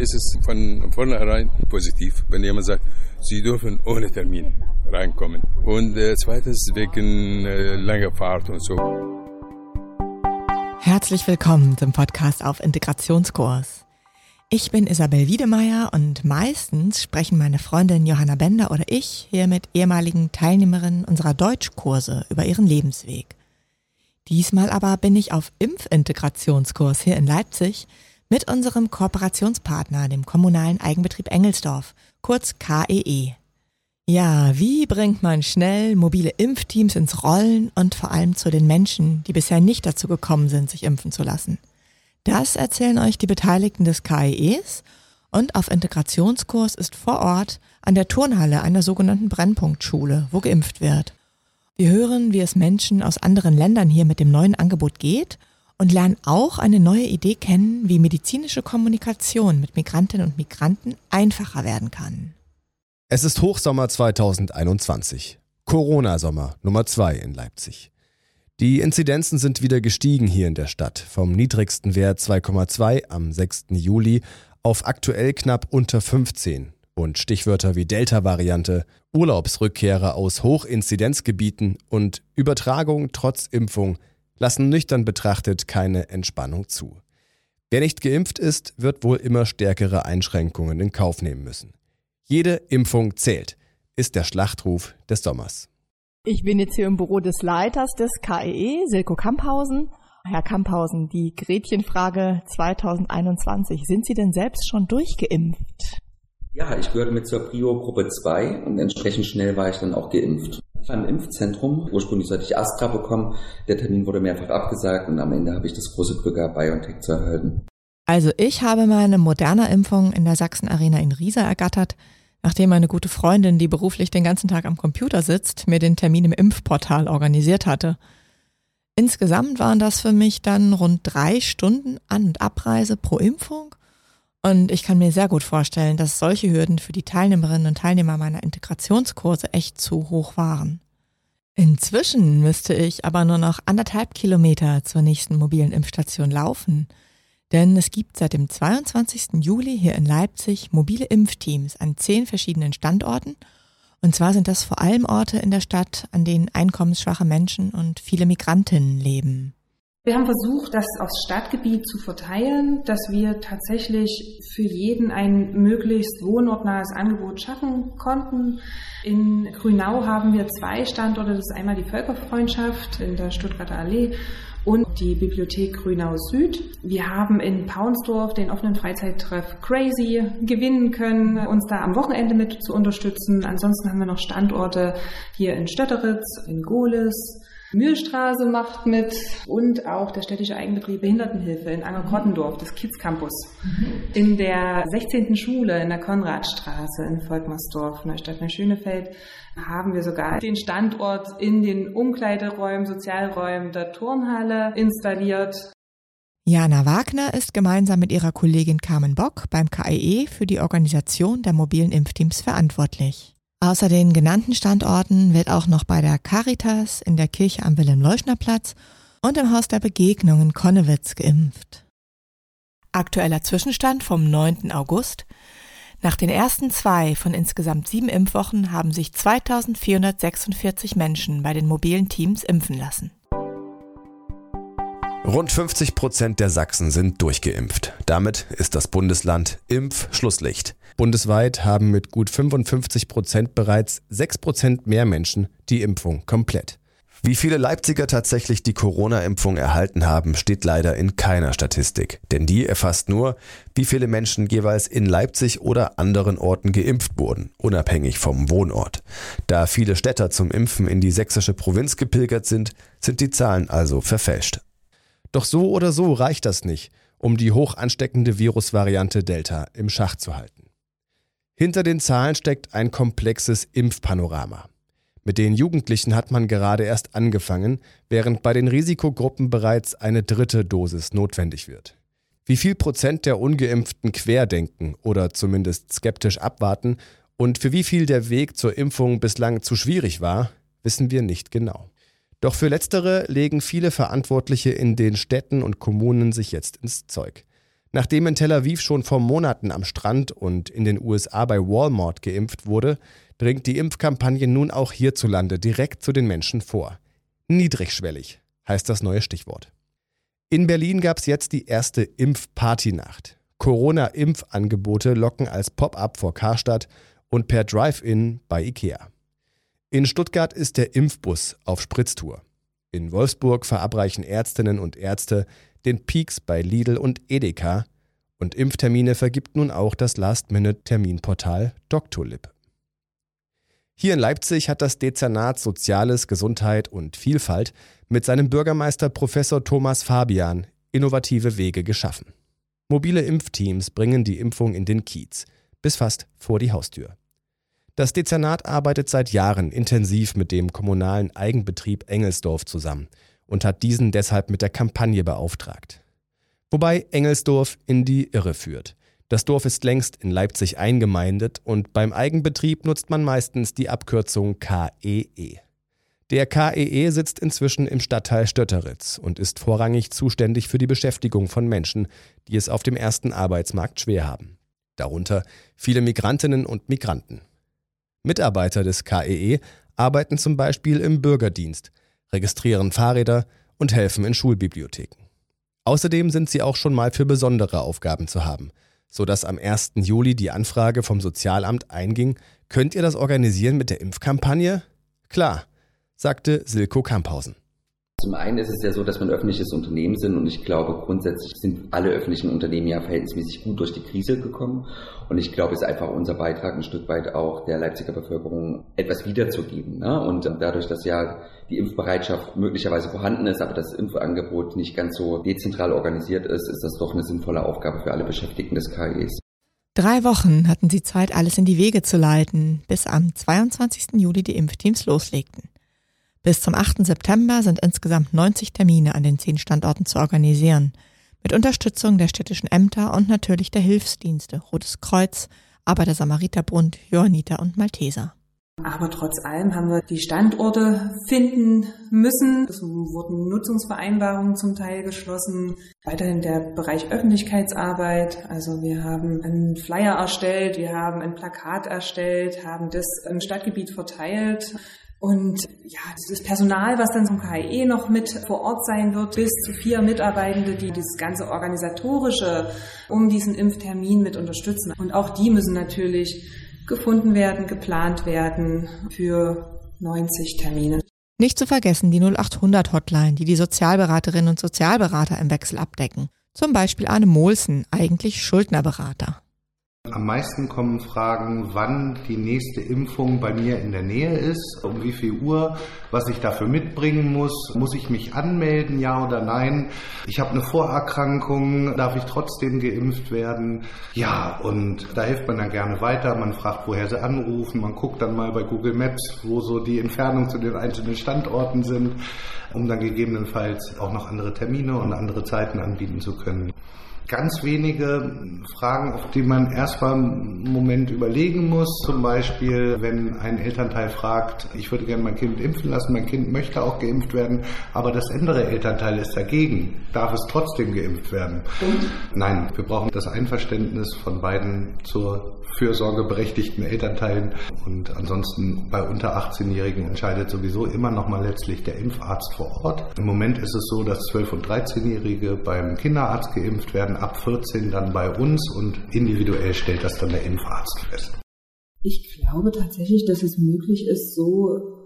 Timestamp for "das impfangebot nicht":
413.74-414.96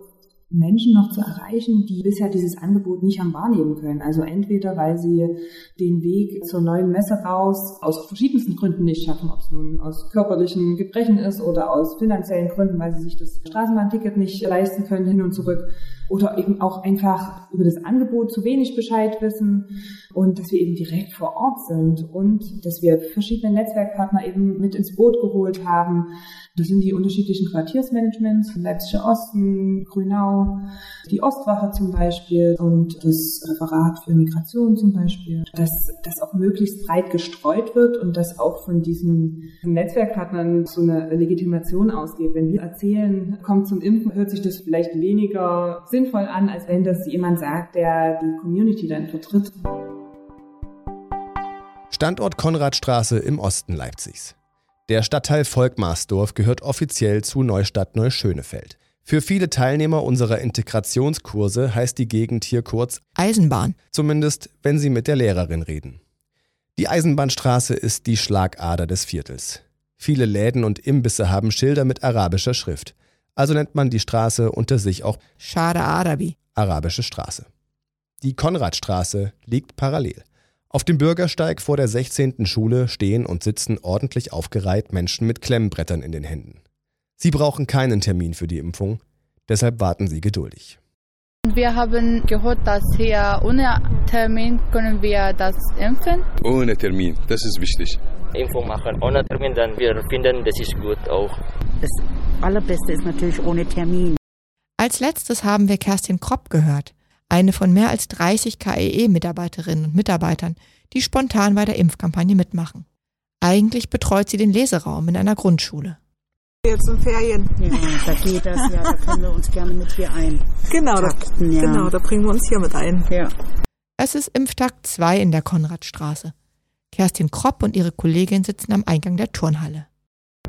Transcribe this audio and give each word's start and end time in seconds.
Menschen 0.59 0.95
noch 0.95 1.11
zu 1.11 1.21
erreichen, 1.21 1.85
die 1.87 2.03
bisher 2.03 2.29
dieses 2.29 2.57
Angebot 2.57 3.03
nicht 3.03 3.21
haben 3.21 3.35
wahrnehmen 3.35 3.75
können. 3.77 4.03
Also 4.03 4.23
entweder, 4.23 4.77
weil 4.77 4.99
sie 4.99 5.27
den 5.81 6.03
Weg 6.03 6.45
zur 6.45 6.61
neuen 6.61 6.91
Messe 6.91 7.15
raus 7.25 7.79
aus 7.83 8.07
verschiedensten 8.07 8.57
Gründen 8.57 8.85
nicht 8.85 9.05
schaffen, 9.05 9.31
ob 9.31 9.41
es 9.41 9.51
nun 9.51 9.81
aus 9.81 10.11
körperlichen 10.11 10.77
Gebrechen 10.77 11.19
ist 11.19 11.41
oder 11.41 11.73
aus 11.73 11.99
finanziellen 11.99 12.49
Gründen, 12.49 12.79
weil 12.79 12.95
sie 12.95 13.03
sich 13.03 13.17
das 13.17 13.41
Straßenbahnticket 13.47 14.17
nicht 14.17 14.43
leisten 14.47 14.85
können, 14.85 15.07
hin 15.07 15.23
und 15.23 15.33
zurück 15.33 15.69
oder 16.09 16.39
eben 16.39 16.61
auch 16.61 16.83
einfach 16.83 17.51
über 17.53 17.65
das 17.65 17.83
Angebot 17.85 18.33
zu 18.33 18.45
wenig 18.45 18.77
Bescheid 18.77 19.21
wissen 19.21 19.67
und 20.13 20.39
dass 20.39 20.51
wir 20.51 20.61
eben 20.61 20.75
direkt 20.75 21.13
vor 21.13 21.35
Ort 21.37 21.67
sind 21.67 22.09
und 22.13 22.65
dass 22.65 22.83
wir 22.83 22.99
verschiedene 22.99 23.53
Netzwerkpartner 23.53 24.27
eben 24.27 24.59
mit 24.59 24.75
ins 24.75 24.95
Boot 24.95 25.17
geholt 25.21 25.67
haben. 25.67 26.09
Das 26.57 26.69
sind 26.69 26.83
die 26.83 26.93
unterschiedlichen 26.93 27.51
Quartiersmanagements, 27.51 28.55
Leipziger 28.55 29.05
Osten, 29.05 29.85
Grünau, 29.87 30.61
die 31.11 31.21
Ostwache 31.21 31.73
zum 31.73 31.91
Beispiel 31.91 32.55
und 32.61 33.03
das 33.03 33.43
Referat 33.51 34.05
für 34.05 34.15
Migration 34.15 34.77
zum 34.77 34.93
Beispiel, 34.93 35.43
dass 35.55 35.93
das 36.05 36.23
auch 36.23 36.33
möglichst 36.33 36.87
breit 36.87 37.11
gestreut 37.11 37.75
wird 37.75 37.97
und 37.97 38.17
dass 38.17 38.39
auch 38.39 38.65
von 38.65 38.83
diesen 38.83 39.51
Netzwerkpartnern 39.65 40.65
so 40.67 40.83
eine 40.83 41.13
Legitimation 41.17 41.91
ausgeht. 41.91 42.35
Wenn 42.35 42.53
wir 42.53 42.61
erzählen, 42.61 43.37
kommt 43.43 43.67
zum 43.67 43.81
Impfen, 43.81 44.15
hört 44.15 44.31
sich 44.31 44.41
das 44.41 44.59
vielleicht 44.59 44.95
weniger 44.95 45.83
sinnvoll 45.91 46.27
an, 46.27 46.49
als 46.49 46.69
wenn 46.69 46.85
das 46.85 47.05
jemand 47.09 47.41
sagt, 47.41 47.75
der 47.75 48.21
die 48.21 48.37
Community 48.41 48.87
dann 48.87 49.09
vertritt. 49.09 49.51
Standort 51.91 52.37
Konradstraße 52.37 53.19
im 53.19 53.41
Osten 53.41 53.75
Leipzigs. 53.75 54.37
Der 54.91 55.03
Stadtteil 55.03 55.47
Volkmarsdorf 55.47 56.35
gehört 56.35 56.61
offiziell 56.61 57.25
zu 57.25 57.43
Neustadt 57.43 57.97
Neuschönefeld. 57.97 58.76
Für 59.03 59.23
viele 59.23 59.49
Teilnehmer 59.49 60.03
unserer 60.03 60.41
Integrationskurse 60.41 61.75
heißt 61.75 61.97
die 61.97 62.07
Gegend 62.07 62.45
hier 62.45 62.61
kurz 62.61 63.00
Eisenbahn. 63.14 63.76
Zumindest, 63.93 64.50
wenn 64.62 64.79
sie 64.79 64.91
mit 64.91 65.07
der 65.07 65.17
Lehrerin 65.17 65.62
reden. 65.62 66.00
Die 66.79 66.88
Eisenbahnstraße 66.88 67.73
ist 67.73 68.07
die 68.07 68.19
Schlagader 68.19 68.87
des 68.87 69.07
Viertels. 69.07 69.62
Viele 69.97 70.26
Läden 70.26 70.64
und 70.64 70.79
Imbisse 70.81 71.31
haben 71.31 71.50
Schilder 71.50 71.87
mit 71.87 72.05
arabischer 72.05 72.53
Schrift. 72.53 72.95
Also 73.35 73.55
nennt 73.55 73.75
man 73.75 73.88
die 73.88 74.00
Straße 74.00 74.53
unter 74.53 74.79
sich 74.79 75.03
auch 75.03 75.19
Schade 75.38 75.81
Arabi. 75.81 76.37
Arabische 76.53 77.03
Straße. 77.03 77.47
Die 78.23 78.37
Konradstraße 78.37 79.33
liegt 79.47 79.76
parallel. 79.76 80.25
Auf 80.75 80.83
dem 80.83 80.99
Bürgersteig 80.99 81.62
vor 81.62 81.76
der 81.76 81.87
16. 81.87 82.47
Schule 82.47 82.88
stehen 82.88 83.26
und 83.26 83.45
sitzen 83.45 83.78
ordentlich 83.81 84.33
aufgereiht 84.33 84.93
Menschen 84.93 85.25
mit 85.25 85.40
Klemmbrettern 85.40 86.02
in 86.02 86.11
den 86.11 86.25
Händen. 86.25 86.62
Sie 87.14 87.31
brauchen 87.31 87.69
keinen 87.69 88.00
Termin 88.00 88.35
für 88.35 88.49
die 88.49 88.59
Impfung, 88.59 88.99
deshalb 89.49 89.78
warten 89.78 90.09
Sie 90.09 90.21
geduldig. 90.21 90.81
Wir 91.54 91.73
haben 91.73 92.26
gehört, 92.26 92.66
dass 92.66 92.83
hier 92.97 93.40
ohne 93.45 93.81
Termin 94.11 94.59
können 94.73 95.00
wir 95.00 95.33
das 95.35 95.54
impfen. 95.78 96.25
Ohne 96.43 96.76
Termin, 96.76 97.16
das 97.28 97.45
ist 97.45 97.61
wichtig. 97.61 97.97
Impfung 98.35 98.66
machen 98.66 99.00
ohne 99.00 99.25
Termin, 99.26 99.54
dann 99.54 99.78
wir 99.78 99.95
finden, 100.11 100.45
das 100.45 100.59
ist 100.59 100.75
gut 100.81 101.09
auch. 101.09 101.38
Das 101.81 101.90
Allerbeste 102.40 102.95
ist 102.95 103.04
natürlich 103.04 103.40
ohne 103.45 103.64
Termin. 103.64 104.16
Als 104.76 104.99
letztes 104.99 105.45
haben 105.45 105.69
wir 105.69 105.78
Kerstin 105.78 106.19
Kropp 106.19 106.50
gehört, 106.50 106.95
eine 107.35 107.53
von 107.53 107.73
mehr 107.73 107.91
als 107.91 108.09
30 108.09 108.59
KEE-Mitarbeiterinnen 108.59 109.87
und 109.87 109.95
Mitarbeitern, 109.95 110.57
die 110.93 111.03
spontan 111.03 111.55
bei 111.55 111.64
der 111.64 111.76
Impfkampagne 111.76 112.35
mitmachen. 112.35 112.87
Eigentlich 113.41 113.91
betreut 113.91 114.31
sie 114.31 114.37
den 114.37 114.53
Leseraum 114.53 115.09
in 115.09 115.17
einer 115.17 115.35
Grundschule 115.35 115.99
jetzt 116.67 116.88
in 116.88 117.00
Ferien. 117.00 117.49
Ja, 117.61 117.71
da 118.07 118.14
geht 118.14 118.47
das, 118.47 118.73
ja, 118.73 118.83
da 118.83 118.93
können 118.95 119.23
wir 119.23 119.33
uns 119.33 119.50
gerne 119.50 119.75
mit 119.75 119.93
hier 119.93 120.12
ein. 120.12 120.41
Genau, 120.71 121.00
da, 121.00 121.09
ja. 121.41 121.61
genau, 121.61 121.91
da 121.91 121.99
bringen 121.99 122.25
wir 122.25 122.31
uns 122.31 122.49
hier 122.49 122.59
mit 122.59 122.75
ein. 122.75 123.05
Ja. 123.11 123.29
Es 123.97 124.14
ist 124.14 124.29
Impftag 124.29 124.75
2 124.83 125.21
in 125.21 125.31
der 125.31 125.43
Konradstraße. 125.43 126.33
Kerstin 126.91 127.31
Kropp 127.31 127.62
und 127.62 127.76
ihre 127.76 127.93
Kollegin 127.93 128.45
sitzen 128.45 128.73
am 128.73 128.85
Eingang 128.87 129.17
der 129.17 129.33
Turnhalle. 129.33 129.87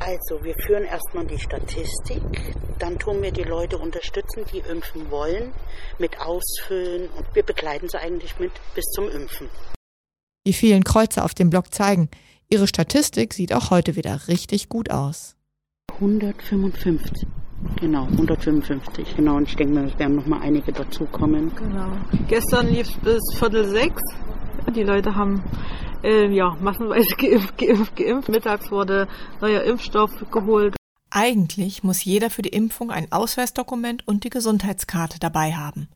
Also, 0.00 0.44
wir 0.44 0.54
führen 0.66 0.84
erstmal 0.84 1.26
die 1.26 1.38
Statistik, 1.38 2.22
dann 2.78 2.98
tun 2.98 3.22
wir 3.22 3.32
die 3.32 3.44
Leute 3.44 3.78
unterstützen, 3.78 4.44
die 4.52 4.58
impfen 4.58 5.10
wollen, 5.10 5.52
mit 5.98 6.20
Ausfüllen 6.20 7.08
und 7.08 7.26
wir 7.34 7.42
begleiten 7.42 7.88
sie 7.88 7.98
eigentlich 7.98 8.38
mit 8.38 8.52
bis 8.74 8.84
zum 8.94 9.08
Impfen. 9.08 9.48
Die 10.46 10.52
vielen 10.52 10.84
Kreuze 10.84 11.24
auf 11.24 11.32
dem 11.32 11.48
Block 11.48 11.72
zeigen, 11.72 12.10
ihre 12.50 12.66
Statistik 12.66 13.32
sieht 13.32 13.54
auch 13.54 13.70
heute 13.70 13.96
wieder 13.96 14.28
richtig 14.28 14.68
gut 14.68 14.90
aus. 14.90 15.34
155. 15.94 17.26
Genau, 17.80 18.04
155. 18.04 19.16
Genau, 19.16 19.36
und 19.36 19.48
ich 19.48 19.56
denke 19.56 19.74
mal, 19.74 19.86
es 19.86 19.98
werden 19.98 20.16
noch 20.16 20.26
mal 20.26 20.40
einige 20.40 20.72
dazukommen. 20.72 21.52
Genau. 21.56 21.90
Gestern 22.28 22.68
lief 22.68 22.88
es 22.88 22.96
bis 22.98 23.38
Viertel 23.38 23.64
sechs. 23.64 24.02
Die 24.74 24.82
Leute 24.82 25.14
haben 25.14 25.42
äh, 26.02 26.26
ja, 26.28 26.56
massenweise 26.60 27.14
geimpft, 27.18 27.58
geimpft, 27.58 27.96
geimpft. 27.96 28.28
Mittags 28.28 28.70
wurde 28.70 29.08
neuer 29.40 29.62
Impfstoff 29.62 30.12
geholt. 30.30 30.76
Eigentlich 31.10 31.82
muss 31.82 32.04
jeder 32.04 32.30
für 32.30 32.42
die 32.42 32.50
Impfung 32.50 32.90
ein 32.90 33.10
Ausweisdokument 33.10 34.06
und 34.06 34.24
die 34.24 34.30
Gesundheitskarte 34.30 35.18
dabei 35.18 35.54
haben. 35.54 35.88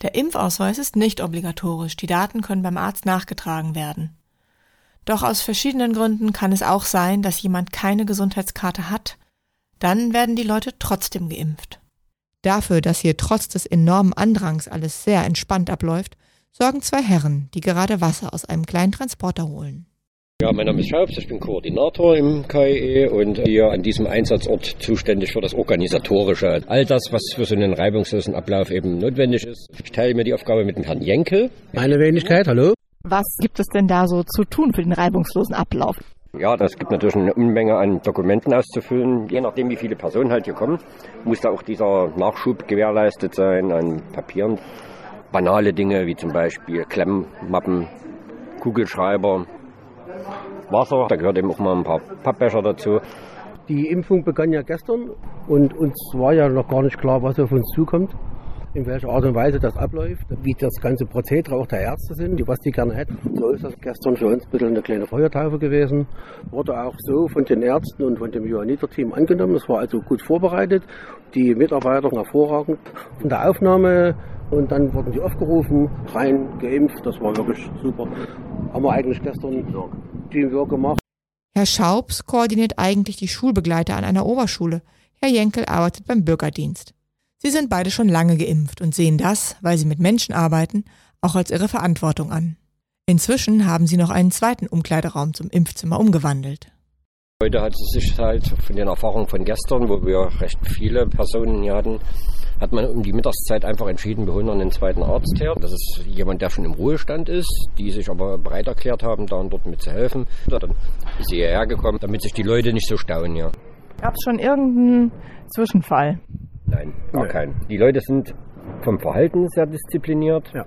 Der 0.00 0.14
Impfausweis 0.14 0.78
ist 0.78 0.96
nicht 0.96 1.20
obligatorisch, 1.20 1.96
die 1.96 2.06
Daten 2.06 2.40
können 2.40 2.62
beim 2.62 2.76
Arzt 2.76 3.06
nachgetragen 3.06 3.74
werden. 3.74 4.16
Doch 5.04 5.22
aus 5.22 5.42
verschiedenen 5.42 5.92
Gründen 5.92 6.32
kann 6.32 6.52
es 6.52 6.62
auch 6.62 6.84
sein, 6.84 7.22
dass 7.22 7.42
jemand 7.42 7.72
keine 7.72 8.04
Gesundheitskarte 8.04 8.90
hat. 8.90 9.18
Dann 9.78 10.12
werden 10.12 10.36
die 10.36 10.44
Leute 10.44 10.74
trotzdem 10.78 11.28
geimpft. 11.28 11.80
Dafür, 12.42 12.80
dass 12.80 13.00
hier 13.00 13.16
trotz 13.16 13.48
des 13.48 13.66
enormen 13.66 14.12
Andrangs 14.12 14.68
alles 14.68 15.04
sehr 15.04 15.24
entspannt 15.24 15.70
abläuft, 15.70 16.16
sorgen 16.52 16.82
zwei 16.82 17.02
Herren, 17.02 17.48
die 17.54 17.60
gerade 17.60 18.00
Wasser 18.00 18.34
aus 18.34 18.44
einem 18.44 18.66
kleinen 18.66 18.92
Transporter 18.92 19.48
holen. 19.48 19.86
Ja, 20.42 20.52
mein 20.52 20.66
Name 20.66 20.80
ist 20.80 20.90
Schaubs, 20.90 21.16
ich 21.16 21.28
bin 21.28 21.38
Koordinator 21.38 22.16
im 22.16 22.46
KIE 22.48 23.08
und 23.08 23.38
hier 23.38 23.70
an 23.70 23.82
diesem 23.82 24.06
Einsatzort 24.06 24.64
zuständig 24.80 25.32
für 25.32 25.40
das 25.40 25.54
Organisatorische. 25.54 26.62
All 26.66 26.84
das, 26.84 27.02
was 27.12 27.22
für 27.34 27.44
so 27.44 27.54
einen 27.54 27.72
reibungslosen 27.72 28.34
Ablauf 28.34 28.70
eben 28.70 28.98
notwendig 28.98 29.46
ist. 29.46 29.70
Ich 29.82 29.92
teile 29.92 30.14
mir 30.14 30.24
die 30.24 30.34
Aufgabe 30.34 30.64
mit 30.64 30.76
dem 30.76 30.82
Herrn 30.82 31.00
Jenkel. 31.00 31.50
Meine 31.72 31.94
Wenigkeit, 31.98 32.48
hallo. 32.48 32.74
Was 33.04 33.36
gibt 33.40 33.60
es 33.60 33.66
denn 33.68 33.86
da 33.86 34.06
so 34.06 34.24
zu 34.24 34.44
tun 34.44 34.72
für 34.74 34.82
den 34.82 34.92
reibungslosen 34.92 35.54
Ablauf? 35.54 35.96
Ja, 36.36 36.56
das 36.56 36.76
gibt 36.76 36.90
natürlich 36.90 37.14
eine 37.14 37.34
Unmenge 37.34 37.76
an 37.76 38.00
Dokumenten 38.02 38.52
auszufüllen. 38.52 39.28
Je 39.28 39.40
nachdem, 39.40 39.70
wie 39.70 39.76
viele 39.76 39.96
Personen 39.96 40.32
halt 40.32 40.46
hier 40.46 40.54
kommen, 40.54 40.78
muss 41.24 41.40
da 41.40 41.50
auch 41.50 41.62
dieser 41.62 42.08
Nachschub 42.16 42.66
gewährleistet 42.66 43.34
sein 43.34 43.70
an 43.70 44.02
Papieren. 44.12 44.58
Banale 45.32 45.72
Dinge 45.72 46.06
wie 46.06 46.14
zum 46.14 46.30
Beispiel 46.30 46.84
Klemmmappen, 46.84 47.88
Kugelschreiber, 48.60 49.46
Wasser. 50.70 51.06
Da 51.08 51.16
gehört 51.16 51.38
eben 51.38 51.50
auch 51.50 51.58
mal 51.58 51.74
ein 51.74 51.84
paar 51.84 52.00
Pappbecher 52.22 52.60
dazu. 52.62 53.00
Die 53.68 53.88
Impfung 53.88 54.24
begann 54.24 54.52
ja 54.52 54.60
gestern 54.62 55.10
und 55.48 55.74
uns 55.74 55.94
war 56.14 56.34
ja 56.34 56.48
noch 56.48 56.68
gar 56.68 56.82
nicht 56.82 56.98
klar, 56.98 57.22
was 57.22 57.40
auf 57.40 57.50
uns 57.50 57.66
zukommt 57.74 58.14
in 58.74 58.86
welcher 58.86 59.08
Art 59.10 59.24
und 59.24 59.34
Weise 59.34 59.58
das 59.58 59.76
abläuft, 59.76 60.24
wie 60.42 60.54
das 60.58 60.72
ganze 60.80 61.04
Prozedere 61.04 61.56
auch 61.56 61.66
der 61.66 61.80
Ärzte 61.80 62.14
sind, 62.14 62.40
was 62.46 62.58
die 62.60 62.70
gerne 62.70 62.94
hätten. 62.94 63.18
So 63.34 63.50
ist 63.50 63.64
das 63.64 63.74
gestern 63.80 64.16
für 64.16 64.26
uns 64.26 64.44
ein 64.46 64.50
bisschen 64.50 64.68
eine 64.68 64.82
kleine 64.82 65.06
Feuertaufe 65.06 65.58
gewesen. 65.58 66.06
Wurde 66.50 66.72
auch 66.72 66.94
so 66.98 67.28
von 67.28 67.44
den 67.44 67.62
Ärzten 67.62 68.04
und 68.04 68.18
von 68.18 68.30
dem 68.30 68.46
Johanniter-Team 68.46 69.12
angenommen. 69.12 69.54
Das 69.54 69.68
war 69.68 69.80
also 69.80 70.00
gut 70.00 70.22
vorbereitet. 70.22 70.84
Die 71.34 71.54
Mitarbeiter 71.54 72.08
hervorragend 72.10 72.78
von 73.20 73.28
der 73.28 73.50
Aufnahme 73.50 74.14
und 74.52 74.70
dann 74.70 74.92
wurden 74.92 75.12
die 75.12 75.20
aufgerufen, 75.20 75.88
rein 76.08 76.58
geimpft. 76.58 77.04
Das 77.04 77.18
war 77.20 77.34
wirklich 77.36 77.58
super. 77.82 78.06
Haben 78.72 78.84
wir 78.84 78.92
eigentlich 78.92 79.20
gestern 79.22 79.64
Teamwork 80.30 80.70
gemacht. 80.70 81.00
Herr 81.54 81.66
Schaubs 81.66 82.24
koordiniert 82.24 82.74
eigentlich 82.78 83.16
die 83.16 83.28
Schulbegleiter 83.28 83.96
an 83.96 84.04
einer 84.04 84.26
Oberschule. 84.26 84.82
Herr 85.20 85.28
Jenkel 85.28 85.64
arbeitet 85.66 86.06
beim 86.06 86.24
Bürgerdienst. 86.24 86.94
Sie 87.38 87.50
sind 87.50 87.70
beide 87.70 87.90
schon 87.90 88.08
lange 88.08 88.36
geimpft 88.36 88.80
und 88.80 88.94
sehen 88.94 89.18
das, 89.18 89.56
weil 89.62 89.76
sie 89.76 89.86
mit 89.86 89.98
Menschen 89.98 90.34
arbeiten, 90.34 90.84
auch 91.20 91.34
als 91.34 91.50
ihre 91.50 91.68
Verantwortung 91.68 92.30
an. 92.30 92.56
Inzwischen 93.06 93.66
haben 93.66 93.86
sie 93.86 93.96
noch 93.96 94.10
einen 94.10 94.30
zweiten 94.30 94.66
Umkleideraum 94.66 95.34
zum 95.34 95.50
Impfzimmer 95.50 95.98
umgewandelt. 95.98 96.70
Heute 97.42 97.60
hat 97.60 97.74
es 97.74 98.00
sich 98.00 98.16
halt 98.18 98.46
von 98.64 98.76
den 98.76 98.86
Erfahrungen 98.86 99.26
von 99.26 99.44
gestern, 99.44 99.88
wo 99.88 100.00
wir 100.06 100.30
recht 100.40 100.58
viele 100.64 101.06
Personen 101.08 101.62
hier 101.62 101.74
hatten, 101.74 101.98
hat 102.62 102.72
man 102.72 102.86
um 102.86 103.02
die 103.02 103.12
Mittagszeit 103.12 103.64
einfach 103.64 103.88
entschieden, 103.88 104.24
wir 104.24 104.34
holen 104.34 104.46
noch 104.46 104.54
einen 104.54 104.70
zweiten 104.70 105.02
Arzt 105.02 105.36
her. 105.40 105.52
Das 105.60 105.72
ist 105.72 106.06
jemand, 106.06 106.40
der 106.40 106.48
schon 106.48 106.64
im 106.64 106.74
Ruhestand 106.74 107.28
ist, 107.28 107.68
die 107.76 107.90
sich 107.90 108.08
aber 108.08 108.38
bereit 108.38 108.68
erklärt 108.68 109.02
haben, 109.02 109.26
da 109.26 109.36
und 109.36 109.52
dort 109.52 109.66
mitzuhelfen. 109.66 110.26
Dann 110.46 110.70
ist 111.18 111.28
sie 111.28 111.38
hierher 111.38 111.66
gekommen, 111.66 111.98
damit 112.00 112.22
sich 112.22 112.32
die 112.32 112.44
Leute 112.44 112.72
nicht 112.72 112.86
so 112.86 112.96
stauen 112.96 113.34
hier. 113.34 113.50
Gab 114.00 114.14
es 114.14 114.22
schon 114.22 114.38
irgendeinen 114.38 115.10
Zwischenfall? 115.48 116.20
Nein, 116.66 116.94
gar 117.12 117.26
keinen. 117.26 117.54
Die 117.68 117.76
Leute 117.76 118.00
sind 118.00 118.32
vom 118.82 119.00
Verhalten 119.00 119.48
sehr 119.48 119.66
diszipliniert. 119.66 120.48
Ja. 120.54 120.64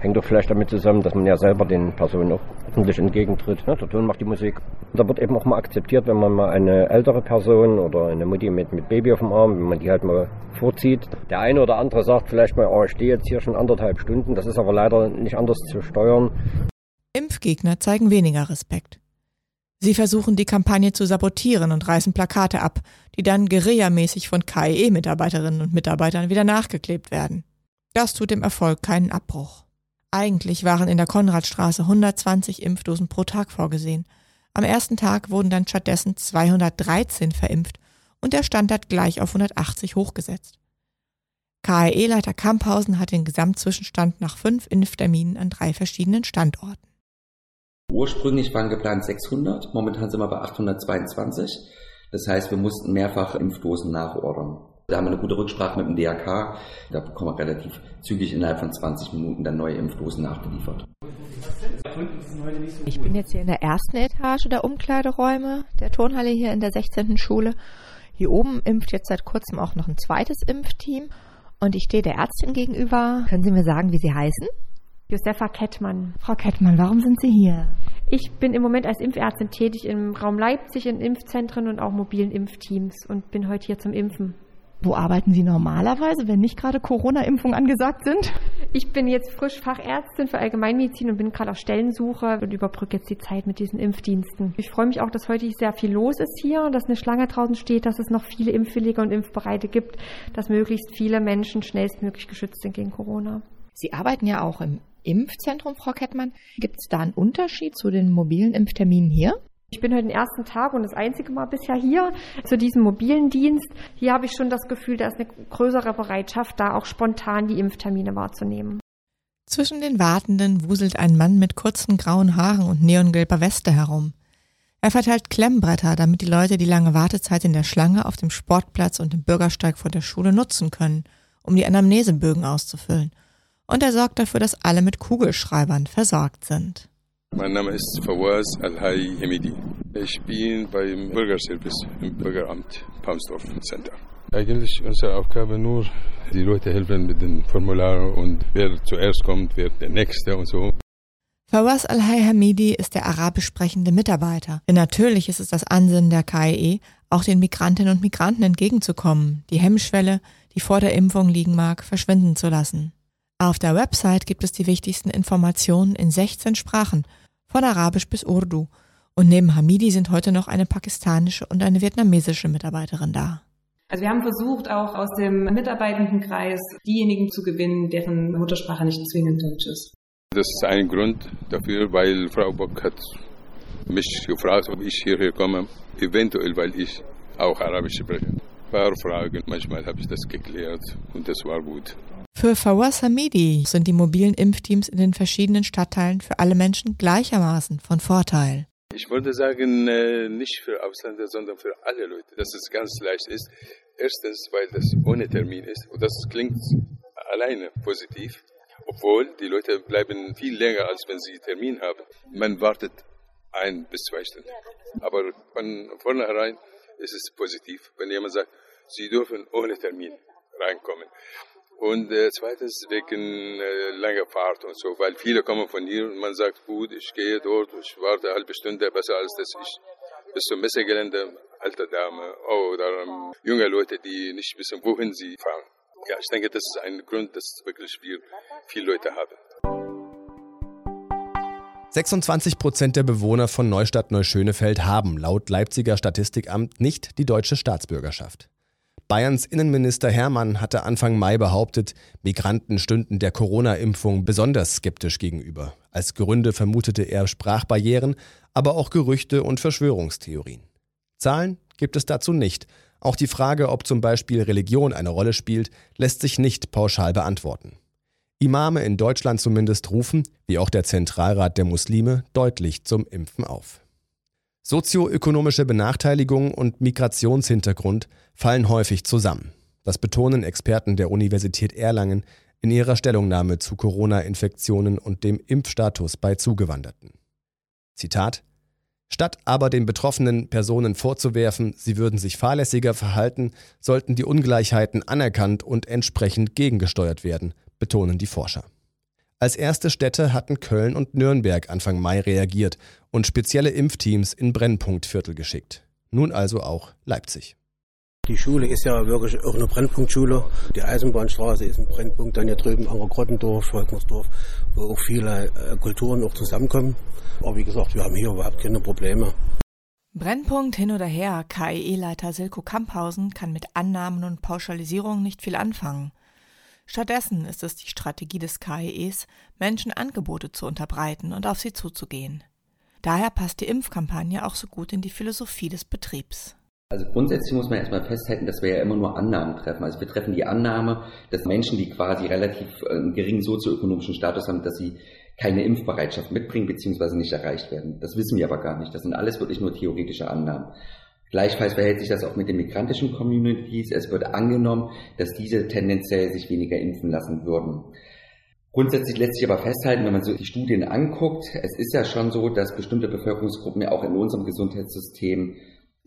Hängt 0.00 0.16
doch 0.16 0.24
vielleicht 0.24 0.50
damit 0.50 0.70
zusammen, 0.70 1.02
dass 1.02 1.14
man 1.14 1.26
ja 1.26 1.36
selber 1.36 1.66
den 1.66 1.92
Personen 1.94 2.32
auch 2.32 2.40
ordentlich 2.68 2.98
entgegentritt. 2.98 3.66
Ne? 3.66 3.76
Der 3.76 3.88
Ton 3.88 4.06
macht 4.06 4.20
die 4.20 4.24
Musik. 4.24 4.54
Da 4.94 5.06
wird 5.06 5.18
eben 5.20 5.36
auch 5.36 5.44
mal 5.44 5.58
akzeptiert, 5.58 6.06
wenn 6.06 6.16
man 6.16 6.32
mal 6.32 6.48
eine 6.48 6.88
ältere 6.88 7.20
Person 7.20 7.78
oder 7.78 8.08
eine 8.08 8.24
Mutti 8.24 8.48
mit, 8.48 8.72
mit 8.72 8.88
Baby 8.88 9.12
auf 9.12 9.18
dem 9.18 9.32
Arm, 9.32 9.56
wenn 9.56 9.68
man 9.68 9.78
die 9.78 9.90
halt 9.90 10.04
mal 10.04 10.28
vorzieht. 10.64 11.06
Der 11.28 11.40
eine 11.40 11.60
oder 11.60 11.76
andere 11.76 12.04
sagt 12.04 12.30
vielleicht 12.30 12.56
mal, 12.56 12.66
oh, 12.66 12.84
ich 12.84 12.92
stehe 12.92 13.10
jetzt 13.10 13.28
hier 13.28 13.42
schon 13.42 13.54
anderthalb 13.54 14.00
Stunden. 14.00 14.34
Das 14.34 14.46
ist 14.46 14.58
aber 14.58 14.72
leider 14.72 15.08
nicht 15.08 15.36
anders 15.36 15.58
zu 15.70 15.82
steuern. 15.82 16.30
Impfgegner 17.12 17.78
zeigen 17.80 18.10
weniger 18.10 18.48
Respekt. 18.48 18.98
Sie 19.80 19.94
versuchen 19.94 20.36
die 20.36 20.46
Kampagne 20.46 20.92
zu 20.92 21.04
sabotieren 21.04 21.70
und 21.70 21.86
reißen 21.86 22.14
Plakate 22.14 22.62
ab, 22.62 22.80
die 23.18 23.22
dann 23.22 23.46
guerillamäßig 23.46 24.30
von 24.30 24.46
KIE-Mitarbeiterinnen 24.46 25.60
und 25.60 25.74
Mitarbeitern 25.74 26.30
wieder 26.30 26.44
nachgeklebt 26.44 27.10
werden. 27.10 27.44
Das 27.92 28.14
tut 28.14 28.30
dem 28.30 28.42
Erfolg 28.42 28.82
keinen 28.82 29.12
Abbruch. 29.12 29.64
Eigentlich 30.10 30.64
waren 30.64 30.88
in 30.88 30.96
der 30.96 31.06
Konradstraße 31.06 31.82
120 31.82 32.62
Impfdosen 32.62 33.08
pro 33.08 33.24
Tag 33.24 33.50
vorgesehen. 33.52 34.06
Am 34.54 34.64
ersten 34.64 34.96
Tag 34.96 35.28
wurden 35.28 35.50
dann 35.50 35.66
stattdessen 35.66 36.16
213 36.16 37.32
verimpft 37.32 37.78
und 38.24 38.32
der 38.32 38.42
Standard 38.42 38.88
gleich 38.88 39.20
auf 39.20 39.28
180 39.28 39.96
hochgesetzt. 39.96 40.58
KIE-Leiter 41.62 42.32
Kamphausen 42.32 42.98
hat 42.98 43.12
den 43.12 43.26
Gesamtzwischenstand 43.26 44.22
nach 44.22 44.38
fünf 44.38 44.66
Impfterminen 44.70 45.36
an 45.36 45.50
drei 45.50 45.74
verschiedenen 45.74 46.24
Standorten. 46.24 46.88
Ursprünglich 47.92 48.54
waren 48.54 48.70
geplant 48.70 49.04
600, 49.04 49.74
momentan 49.74 50.10
sind 50.10 50.20
wir 50.20 50.28
bei 50.28 50.38
822. 50.38 51.50
Das 52.12 52.26
heißt, 52.26 52.50
wir 52.50 52.56
mussten 52.56 52.94
mehrfach 52.94 53.34
Impfdosen 53.34 53.92
nachordern. 53.92 54.56
Da 54.86 54.96
haben 54.96 55.04
wir 55.04 55.12
eine 55.12 55.20
gute 55.20 55.36
Rücksprache 55.36 55.78
mit 55.78 55.88
dem 55.88 55.96
DRK. 55.96 56.56
Da 56.92 57.00
bekommen 57.00 57.36
wir 57.36 57.44
relativ 57.46 57.78
zügig 58.02 58.32
innerhalb 58.32 58.58
von 58.58 58.72
20 58.72 59.12
Minuten 59.12 59.44
dann 59.44 59.56
neue 59.56 59.74
Impfdosen 59.74 60.24
nachgeliefert. 60.24 60.84
Ich 62.86 63.00
bin 63.00 63.14
jetzt 63.14 63.32
hier 63.32 63.42
in 63.42 63.46
der 63.46 63.62
ersten 63.62 63.96
Etage 63.96 64.48
der 64.50 64.64
Umkleideräume 64.64 65.64
der 65.80 65.90
Turnhalle 65.90 66.30
hier 66.30 66.52
in 66.52 66.60
der 66.60 66.70
16. 66.72 67.18
Schule. 67.18 67.54
Hier 68.16 68.30
oben 68.30 68.60
impft 68.64 68.92
jetzt 68.92 69.08
seit 69.08 69.24
kurzem 69.24 69.58
auch 69.58 69.74
noch 69.74 69.88
ein 69.88 69.98
zweites 69.98 70.38
Impfteam. 70.46 71.08
Und 71.60 71.74
ich 71.74 71.84
stehe 71.84 72.02
der 72.02 72.14
Ärztin 72.14 72.52
gegenüber. 72.52 73.24
Können 73.28 73.42
Sie 73.42 73.50
mir 73.50 73.64
sagen, 73.64 73.92
wie 73.92 73.98
Sie 73.98 74.12
heißen? 74.12 74.48
Josefa 75.08 75.48
Kettmann. 75.48 76.14
Frau 76.18 76.34
Kettmann, 76.34 76.78
warum 76.78 77.00
sind 77.00 77.20
Sie 77.20 77.30
hier? 77.30 77.68
Ich 78.08 78.30
bin 78.38 78.54
im 78.54 78.62
Moment 78.62 78.86
als 78.86 79.00
Impfärztin 79.00 79.50
tätig 79.50 79.86
im 79.86 80.14
Raum 80.14 80.38
Leipzig 80.38 80.86
in 80.86 81.00
Impfzentren 81.00 81.68
und 81.68 81.80
auch 81.80 81.90
mobilen 81.90 82.30
Impfteams 82.30 83.06
und 83.08 83.30
bin 83.30 83.48
heute 83.48 83.66
hier 83.66 83.78
zum 83.78 83.92
Impfen. 83.92 84.34
Wo 84.84 84.94
arbeiten 84.94 85.32
Sie 85.32 85.42
normalerweise, 85.42 86.28
wenn 86.28 86.40
nicht 86.40 86.58
gerade 86.58 86.78
Corona-Impfungen 86.78 87.56
angesagt 87.56 88.04
sind? 88.04 88.34
Ich 88.74 88.92
bin 88.92 89.08
jetzt 89.08 89.32
frisch 89.32 89.58
Fachärztin 89.60 90.28
für 90.28 90.38
Allgemeinmedizin 90.38 91.10
und 91.10 91.16
bin 91.16 91.30
gerade 91.30 91.52
auf 91.52 91.56
Stellensuche 91.56 92.40
und 92.42 92.52
überbrücke 92.52 92.98
jetzt 92.98 93.08
die 93.08 93.16
Zeit 93.16 93.46
mit 93.46 93.60
diesen 93.60 93.78
Impfdiensten. 93.78 94.52
Ich 94.58 94.70
freue 94.70 94.86
mich 94.86 95.00
auch, 95.00 95.10
dass 95.10 95.28
heute 95.28 95.50
sehr 95.58 95.72
viel 95.72 95.92
los 95.92 96.20
ist 96.20 96.38
hier, 96.42 96.68
dass 96.70 96.84
eine 96.84 96.96
Schlange 96.96 97.26
draußen 97.26 97.54
steht, 97.54 97.86
dass 97.86 97.98
es 97.98 98.10
noch 98.10 98.24
viele 98.24 98.50
Impfwillige 98.50 99.00
und 99.00 99.10
Impfbereite 99.10 99.68
gibt, 99.68 99.96
dass 100.34 100.50
möglichst 100.50 100.94
viele 100.94 101.20
Menschen 101.20 101.62
schnellstmöglich 101.62 102.28
geschützt 102.28 102.60
sind 102.60 102.74
gegen 102.74 102.90
Corona. 102.90 103.40
Sie 103.72 103.94
arbeiten 103.94 104.26
ja 104.26 104.42
auch 104.42 104.60
im 104.60 104.80
Impfzentrum, 105.02 105.76
Frau 105.76 105.92
Kettmann. 105.92 106.32
Gibt 106.58 106.76
es 106.78 106.88
da 106.90 106.98
einen 106.98 107.14
Unterschied 107.14 107.74
zu 107.76 107.90
den 107.90 108.10
mobilen 108.10 108.52
Impfterminen 108.52 109.10
hier? 109.10 109.34
Ich 109.74 109.80
bin 109.80 109.92
heute 109.92 110.02
den 110.02 110.10
ersten 110.10 110.44
Tag 110.44 110.72
und 110.72 110.84
das 110.84 110.94
einzige 110.94 111.32
Mal 111.32 111.46
bisher 111.46 111.74
hier 111.74 112.12
zu 112.44 112.56
diesem 112.56 112.82
mobilen 112.82 113.28
Dienst. 113.28 113.66
Hier 113.96 114.12
habe 114.12 114.24
ich 114.24 114.30
schon 114.36 114.48
das 114.48 114.68
Gefühl, 114.68 114.96
da 114.96 115.08
ist 115.08 115.18
eine 115.18 115.26
größere 115.50 115.92
Bereitschaft, 115.92 116.60
da 116.60 116.74
auch 116.74 116.84
spontan 116.84 117.48
die 117.48 117.58
Impftermine 117.58 118.14
wahrzunehmen. 118.14 118.78
Zwischen 119.46 119.80
den 119.80 119.98
Wartenden 119.98 120.68
wuselt 120.68 120.96
ein 120.96 121.16
Mann 121.16 121.40
mit 121.40 121.56
kurzen 121.56 121.96
grauen 121.96 122.36
Haaren 122.36 122.68
und 122.68 122.84
neongelber 122.84 123.40
Weste 123.40 123.72
herum. 123.72 124.12
Er 124.80 124.92
verteilt 124.92 125.28
Klemmbretter, 125.28 125.96
damit 125.96 126.20
die 126.20 126.26
Leute 126.26 126.56
die 126.56 126.66
lange 126.66 126.94
Wartezeit 126.94 127.44
in 127.44 127.52
der 127.52 127.64
Schlange 127.64 128.06
auf 128.06 128.16
dem 128.16 128.30
Sportplatz 128.30 129.00
und 129.00 129.12
im 129.12 129.24
Bürgersteig 129.24 129.76
vor 129.76 129.90
der 129.90 130.02
Schule 130.02 130.32
nutzen 130.32 130.70
können, 130.70 131.02
um 131.42 131.56
die 131.56 131.66
Anamnesebögen 131.66 132.44
auszufüllen. 132.44 133.10
Und 133.66 133.82
er 133.82 133.90
sorgt 133.90 134.20
dafür, 134.20 134.38
dass 134.38 134.54
alle 134.62 134.82
mit 134.82 135.00
Kugelschreibern 135.00 135.88
versorgt 135.88 136.44
sind. 136.44 136.88
Mein 137.36 137.52
Name 137.52 137.72
ist 137.72 138.00
Fawaz 138.04 138.46
Al-Hai 138.62 139.16
Hemidi. 139.18 139.52
Ich 139.92 140.20
bin 140.22 140.68
beim 140.70 141.10
Bürgerservice 141.10 141.84
im 142.00 142.16
Bürgeramt 142.16 142.84
Palmsdorf 143.02 143.42
Center. 143.60 143.90
Eigentlich 144.32 144.80
unsere 144.84 145.16
Aufgabe 145.16 145.58
nur, 145.58 145.84
die 146.32 146.42
Leute 146.42 146.72
helfen 146.72 147.06
mit 147.06 147.20
den 147.20 147.44
Formularen 147.44 148.14
und 148.14 148.44
wer 148.52 148.80
zuerst 148.84 149.24
kommt, 149.24 149.56
wer 149.56 149.68
der 149.68 149.88
Nächste 149.88 150.36
und 150.36 150.48
so. 150.48 150.70
Fawaz 151.50 151.84
Al-Hai 151.84 152.20
Hamidi 152.20 152.72
ist 152.72 152.94
der 152.94 153.04
arabisch 153.06 153.46
sprechende 153.46 153.90
Mitarbeiter. 153.90 154.62
Denn 154.68 154.76
natürlich 154.76 155.28
ist 155.28 155.40
es 155.40 155.48
das 155.48 155.64
Ansinnen 155.64 156.10
der 156.10 156.22
KIE, 156.22 156.80
auch 157.10 157.24
den 157.24 157.40
Migrantinnen 157.40 157.96
und 157.96 158.00
Migranten 158.00 158.44
entgegenzukommen, 158.44 159.42
die 159.50 159.58
Hemmschwelle, 159.58 160.20
die 160.54 160.60
vor 160.60 160.78
der 160.78 160.94
Impfung 160.94 161.28
liegen 161.28 161.56
mag, 161.56 161.82
verschwinden 161.82 162.36
zu 162.36 162.48
lassen. 162.48 162.92
Auf 163.38 163.58
der 163.58 163.74
Website 163.74 164.26
gibt 164.26 164.44
es 164.44 164.52
die 164.52 164.68
wichtigsten 164.68 165.10
Informationen 165.10 165.96
in 165.96 166.12
16 166.12 166.54
Sprachen– 166.54 167.02
von 167.54 167.62
Arabisch 167.62 168.08
bis 168.08 168.24
Urdu. 168.24 168.66
Und 169.14 169.28
neben 169.28 169.54
Hamidi 169.54 169.92
sind 169.92 170.10
heute 170.10 170.32
noch 170.32 170.48
eine 170.48 170.66
pakistanische 170.66 171.46
und 171.46 171.62
eine 171.62 171.80
vietnamesische 171.80 172.48
Mitarbeiterin 172.48 173.12
da. 173.12 173.42
Also 173.88 174.02
wir 174.02 174.08
haben 174.08 174.22
versucht, 174.22 174.68
auch 174.68 174.92
aus 174.96 175.08
dem 175.20 175.44
Mitarbeitendenkreis 175.44 176.58
diejenigen 176.84 177.30
zu 177.30 177.42
gewinnen, 177.42 177.90
deren 177.90 178.32
Muttersprache 178.32 178.84
nicht 178.84 178.98
zwingend 179.08 179.40
Deutsch 179.40 179.66
ist. 179.70 179.94
Das 180.30 180.48
ist 180.48 180.64
ein 180.66 180.88
Grund 180.88 181.30
dafür, 181.48 181.92
weil 181.92 182.28
Frau 182.28 182.50
Bock 182.50 182.82
hat 182.82 183.00
mich 183.86 184.24
gefragt, 184.26 184.68
ob 184.68 184.80
ich 184.82 185.02
hierher 185.04 185.30
komme, 185.30 185.68
eventuell, 186.00 186.56
weil 186.56 186.74
ich 186.74 187.04
auch 187.38 187.60
Arabisch 187.60 187.98
spreche. 188.00 188.26
Ein 188.26 188.40
paar 188.72 188.90
Fragen, 189.00 189.44
manchmal 189.46 189.86
habe 189.86 190.00
ich 190.00 190.08
das 190.08 190.22
geklärt 190.28 190.82
und 191.12 191.28
das 191.28 191.38
war 191.44 191.62
gut. 191.62 191.94
Für 192.36 192.56
Fawaz 192.56 193.02
Hamidi 193.02 193.64
sind 193.66 193.86
die 193.86 193.92
mobilen 193.92 194.34
Impfteams 194.34 194.88
in 194.88 194.98
den 194.98 195.14
verschiedenen 195.14 195.64
Stadtteilen 195.64 196.20
für 196.20 196.38
alle 196.40 196.54
Menschen 196.54 196.98
gleichermaßen 196.98 197.80
von 197.80 198.00
Vorteil. 198.00 198.66
Ich 198.92 199.08
würde 199.08 199.32
sagen, 199.32 199.88
äh, 199.88 200.28
nicht 200.28 200.60
für 200.62 200.82
Ausländer, 200.84 201.26
sondern 201.26 201.56
für 201.56 201.74
alle 201.84 202.06
Leute, 202.06 202.34
dass 202.36 202.54
es 202.54 202.68
ganz 202.70 202.98
leicht 203.00 203.28
ist. 203.28 203.48
Erstens, 203.96 204.48
weil 204.52 204.68
das 204.72 204.94
ohne 205.06 205.28
Termin 205.28 205.64
ist 205.64 205.86
und 205.90 206.02
das 206.02 206.12
klingt 206.28 206.58
alleine 207.32 207.70
positiv, 207.82 208.42
obwohl 208.86 209.34
die 209.40 209.46
Leute 209.46 209.80
bleiben 209.80 210.34
viel 210.34 210.56
länger, 210.56 210.88
als 210.88 211.04
wenn 211.06 211.20
sie 211.20 211.38
Termin 211.38 211.80
haben. 211.80 212.02
Man 212.32 212.60
wartet 212.60 212.92
ein 213.52 213.86
bis 213.90 214.02
zwei 214.02 214.24
Stunden. 214.24 214.48
Aber 215.00 215.32
von 215.52 215.90
vornherein 216.00 216.58
ist 216.98 217.14
es 217.14 217.32
positiv, 217.34 217.92
wenn 217.96 218.10
jemand 218.10 218.32
sagt, 218.32 218.50
sie 218.88 219.08
dürfen 219.08 219.46
ohne 219.52 219.78
Termin 219.78 220.12
reinkommen. 220.60 221.08
Und 221.84 222.10
äh, 222.12 222.30
zweitens 222.30 222.86
wegen 222.88 223.60
äh, 223.60 223.90
langer 223.98 224.24
Fahrt 224.24 224.64
und 224.64 224.74
so, 224.74 224.98
weil 224.98 225.14
viele 225.16 225.42
kommen 225.42 225.68
von 225.68 225.86
hier 225.86 226.06
und 226.06 226.16
man 226.16 226.34
sagt, 226.34 226.64
gut, 226.64 226.90
ich 226.92 227.12
gehe 227.12 227.38
dort, 227.40 227.68
ich 227.78 227.94
warte 228.00 228.28
eine 228.28 228.36
halbe 228.36 228.54
Stunde, 228.54 228.90
besser 228.90 229.16
als 229.16 229.34
dass 229.36 229.52
ich 229.60 230.32
bis 230.32 230.44
zum 230.44 230.62
Messegelände, 230.62 231.36
alte 231.58 231.86
Dame 231.86 232.34
oder 232.72 233.02
ähm, 233.02 233.34
junge 233.42 233.68
Leute, 233.68 233.98
die 233.98 234.32
nicht 234.32 234.56
wissen, 234.56 234.80
wohin 234.82 235.12
sie 235.12 235.36
fahren. 235.36 235.64
Ja, 236.08 236.16
ich 236.18 236.26
denke, 236.32 236.48
das 236.48 236.62
ist 236.62 236.80
ein 236.82 237.04
Grund, 237.04 237.36
dass 237.36 237.60
wirklich 237.66 237.98
wir 238.00 238.18
viele 238.66 238.92
Leute 238.92 239.14
haben. 239.14 239.36
26 241.90 242.58
Prozent 242.58 242.96
der 242.96 243.02
Bewohner 243.02 243.46
von 243.46 243.68
Neustadt 243.68 244.10
Neuschönefeld 244.10 244.86
haben 244.86 245.18
laut 245.18 245.50
Leipziger 245.50 245.98
Statistikamt 245.98 246.80
nicht 246.80 247.18
die 247.18 247.26
deutsche 247.26 247.56
Staatsbürgerschaft. 247.56 248.48
Bayerns 249.14 249.46
Innenminister 249.46 250.10
Hermann 250.10 250.60
hatte 250.60 250.82
Anfang 250.82 251.16
Mai 251.16 251.38
behauptet, 251.38 251.94
Migranten 252.24 252.80
stünden 252.80 253.20
der 253.20 253.30
Corona-Impfung 253.30 254.24
besonders 254.24 254.74
skeptisch 254.74 255.20
gegenüber. 255.20 255.74
Als 255.92 256.14
Gründe 256.14 256.52
vermutete 256.52 257.04
er 257.04 257.28
Sprachbarrieren, 257.28 258.16
aber 258.54 258.74
auch 258.74 258.90
Gerüchte 258.90 259.44
und 259.44 259.60
Verschwörungstheorien. 259.60 260.62
Zahlen 261.16 261.58
gibt 261.76 261.94
es 261.94 262.06
dazu 262.06 262.32
nicht. 262.32 262.66
Auch 262.98 263.14
die 263.14 263.28
Frage, 263.28 263.68
ob 263.68 263.86
zum 263.86 264.00
Beispiel 264.00 264.42
Religion 264.42 264.92
eine 264.92 265.10
Rolle 265.10 265.32
spielt, 265.32 265.70
lässt 265.96 266.20
sich 266.20 266.40
nicht 266.40 266.72
pauschal 266.72 267.12
beantworten. 267.12 267.76
Imame 268.40 268.82
in 268.82 268.96
Deutschland 268.96 269.40
zumindest 269.40 269.92
rufen, 269.92 270.24
wie 270.48 270.58
auch 270.58 270.70
der 270.70 270.82
Zentralrat 270.82 271.56
der 271.56 271.66
Muslime, 271.66 272.24
deutlich 272.32 272.82
zum 272.82 273.06
Impfen 273.06 273.44
auf. 273.44 273.83
Sozioökonomische 274.66 275.66
Benachteiligung 275.66 276.54
und 276.54 276.80
Migrationshintergrund 276.80 278.08
fallen 278.34 278.70
häufig 278.70 279.04
zusammen. 279.04 279.52
Das 279.82 279.98
betonen 279.98 280.42
Experten 280.42 280.96
der 280.96 281.10
Universität 281.10 281.74
Erlangen 281.74 282.24
in 282.62 282.70
ihrer 282.70 282.96
Stellungnahme 282.96 283.58
zu 283.58 283.76
Corona-Infektionen 283.76 284.98
und 284.98 285.22
dem 285.22 285.38
Impfstatus 285.46 286.16
bei 286.16 286.36
Zugewanderten. 286.36 287.10
Zitat 287.94 288.42
Statt 289.10 289.36
aber 289.44 289.68
den 289.68 289.84
betroffenen 289.84 290.48
Personen 290.48 290.94
vorzuwerfen, 290.94 291.74
sie 291.76 291.98
würden 291.98 292.18
sich 292.18 292.38
fahrlässiger 292.38 292.94
verhalten, 292.94 293.52
sollten 293.80 294.14
die 294.14 294.24
Ungleichheiten 294.24 295.06
anerkannt 295.06 295.62
und 295.62 295.86
entsprechend 295.88 296.56
gegengesteuert 296.56 297.22
werden, 297.22 297.52
betonen 297.78 298.16
die 298.16 298.26
Forscher. 298.26 298.64
Als 299.44 299.56
erste 299.56 299.90
Städte 299.90 300.32
hatten 300.32 300.58
Köln 300.58 300.96
und 300.96 301.14
Nürnberg 301.14 301.68
Anfang 301.68 302.00
Mai 302.00 302.20
reagiert 302.20 302.78
und 303.10 303.26
spezielle 303.26 303.68
Impfteams 303.68 304.32
in 304.32 304.54
Brennpunktviertel 304.54 305.34
geschickt. 305.34 305.86
Nun 306.10 306.32
also 306.32 306.60
auch 306.60 306.94
Leipzig. 307.04 307.54
Die 308.26 308.38
Schule 308.38 308.66
ist 308.66 308.86
ja 308.86 309.06
wirklich 309.06 309.38
auch 309.44 309.54
eine 309.54 309.66
Brennpunktschule. 309.66 310.44
Die 310.74 310.82
Eisenbahnstraße 310.82 311.66
ist 311.66 311.78
ein 311.78 311.86
Brennpunkt, 311.86 312.38
dann 312.38 312.46
hier 312.46 312.56
drüben 312.56 312.88
Angergrottendorf, 312.88 313.66
Schweignersdorf, 313.66 314.26
wo 314.76 314.94
auch 314.94 314.98
viele 315.00 315.44
äh, 315.48 315.76
Kulturen 315.76 316.24
auch 316.24 316.32
zusammenkommen. 316.32 316.96
Aber 317.40 317.54
wie 317.54 317.64
gesagt, 317.64 317.94
wir 317.94 318.02
haben 318.02 318.16
hier 318.16 318.30
überhaupt 318.30 318.62
keine 318.62 318.80
Probleme. 318.80 319.34
Brennpunkt 320.14 320.76
hin 320.76 320.90
oder 320.90 321.04
her, 321.04 321.44
KIE-Leiter 321.46 322.32
Silko 322.32 322.62
Kamphausen 322.62 323.34
kann 323.34 323.52
mit 323.52 323.66
Annahmen 323.74 324.24
und 324.24 324.40
Pauschalisierungen 324.40 325.22
nicht 325.22 325.42
viel 325.42 325.54
anfangen. 325.54 326.12
Stattdessen 326.86 327.44
ist 327.46 327.62
es 327.62 327.76
die 327.76 327.88
Strategie 327.88 328.38
des 328.38 328.60
KIEs, 328.60 329.26
Menschen 329.58 329.92
Angebote 329.92 330.52
zu 330.52 330.66
unterbreiten 330.66 331.32
und 331.32 331.46
auf 331.46 331.58
sie 331.58 331.72
zuzugehen. 331.72 332.44
Daher 333.02 333.30
passt 333.30 333.60
die 333.60 333.66
Impfkampagne 333.66 334.44
auch 334.44 334.54
so 334.54 334.66
gut 334.66 334.92
in 334.92 335.00
die 335.00 335.10
Philosophie 335.10 335.68
des 335.68 335.84
Betriebs. 335.84 336.56
Also 336.90 337.06
grundsätzlich 337.06 337.54
muss 337.54 337.68
man 337.68 337.78
erstmal 337.78 338.04
festhalten, 338.04 338.46
dass 338.46 338.62
wir 338.62 338.76
ja 338.76 338.82
immer 338.82 338.96
nur 338.96 339.16
Annahmen 339.16 339.56
treffen. 339.56 339.84
Also 339.84 339.98
wir 340.00 340.06
treffen 340.06 340.34
die 340.34 340.44
Annahme, 340.44 341.04
dass 341.30 341.44
Menschen, 341.44 341.76
die 341.76 341.90
quasi 341.90 342.26
relativ 342.26 342.68
äh, 342.82 342.94
einen 342.94 343.14
geringen 343.14 343.42
sozioökonomischen 343.42 344.14
Status 344.14 344.46
haben, 344.48 344.62
dass 344.62 344.76
sie 344.76 344.98
keine 345.36 345.64
Impfbereitschaft 345.64 346.30
mitbringen 346.30 346.66
bzw. 346.66 347.16
nicht 347.16 347.32
erreicht 347.32 347.72
werden. 347.72 347.98
Das 348.00 348.16
wissen 348.16 348.38
wir 348.38 348.46
aber 348.46 348.60
gar 348.60 348.78
nicht. 348.78 348.94
Das 348.94 349.02
sind 349.02 349.14
alles 349.14 349.40
wirklich 349.40 349.60
nur 349.60 349.74
theoretische 349.74 350.30
Annahmen. 350.30 350.72
Gleichfalls 351.34 351.74
verhält 351.74 351.98
sich 351.98 352.08
das 352.08 352.22
auch 352.22 352.36
mit 352.36 352.48
den 352.48 352.58
migrantischen 352.58 353.12
Communities. 353.12 353.90
Es 353.90 354.08
wird 354.08 354.24
angenommen, 354.24 354.90
dass 355.18 355.32
diese 355.32 355.66
tendenziell 355.66 356.30
sich 356.30 356.48
weniger 356.48 356.78
impfen 356.78 357.10
lassen 357.10 357.44
würden. 357.44 357.82
Grundsätzlich 358.70 359.18
lässt 359.18 359.34
sich 359.34 359.50
aber 359.50 359.60
festhalten, 359.60 360.04
wenn 360.04 360.12
man 360.12 360.22
so 360.22 360.32
die 360.32 360.44
Studien 360.44 360.84
anguckt, 360.84 361.44
es 361.60 361.76
ist 361.76 361.92
ja 361.92 362.04
schon 362.04 362.30
so, 362.30 362.50
dass 362.50 362.76
bestimmte 362.76 363.08
Bevölkerungsgruppen 363.08 363.82
ja 363.82 363.90
auch 363.90 364.04
in 364.04 364.14
unserem 364.14 364.44
Gesundheitssystem 364.44 365.56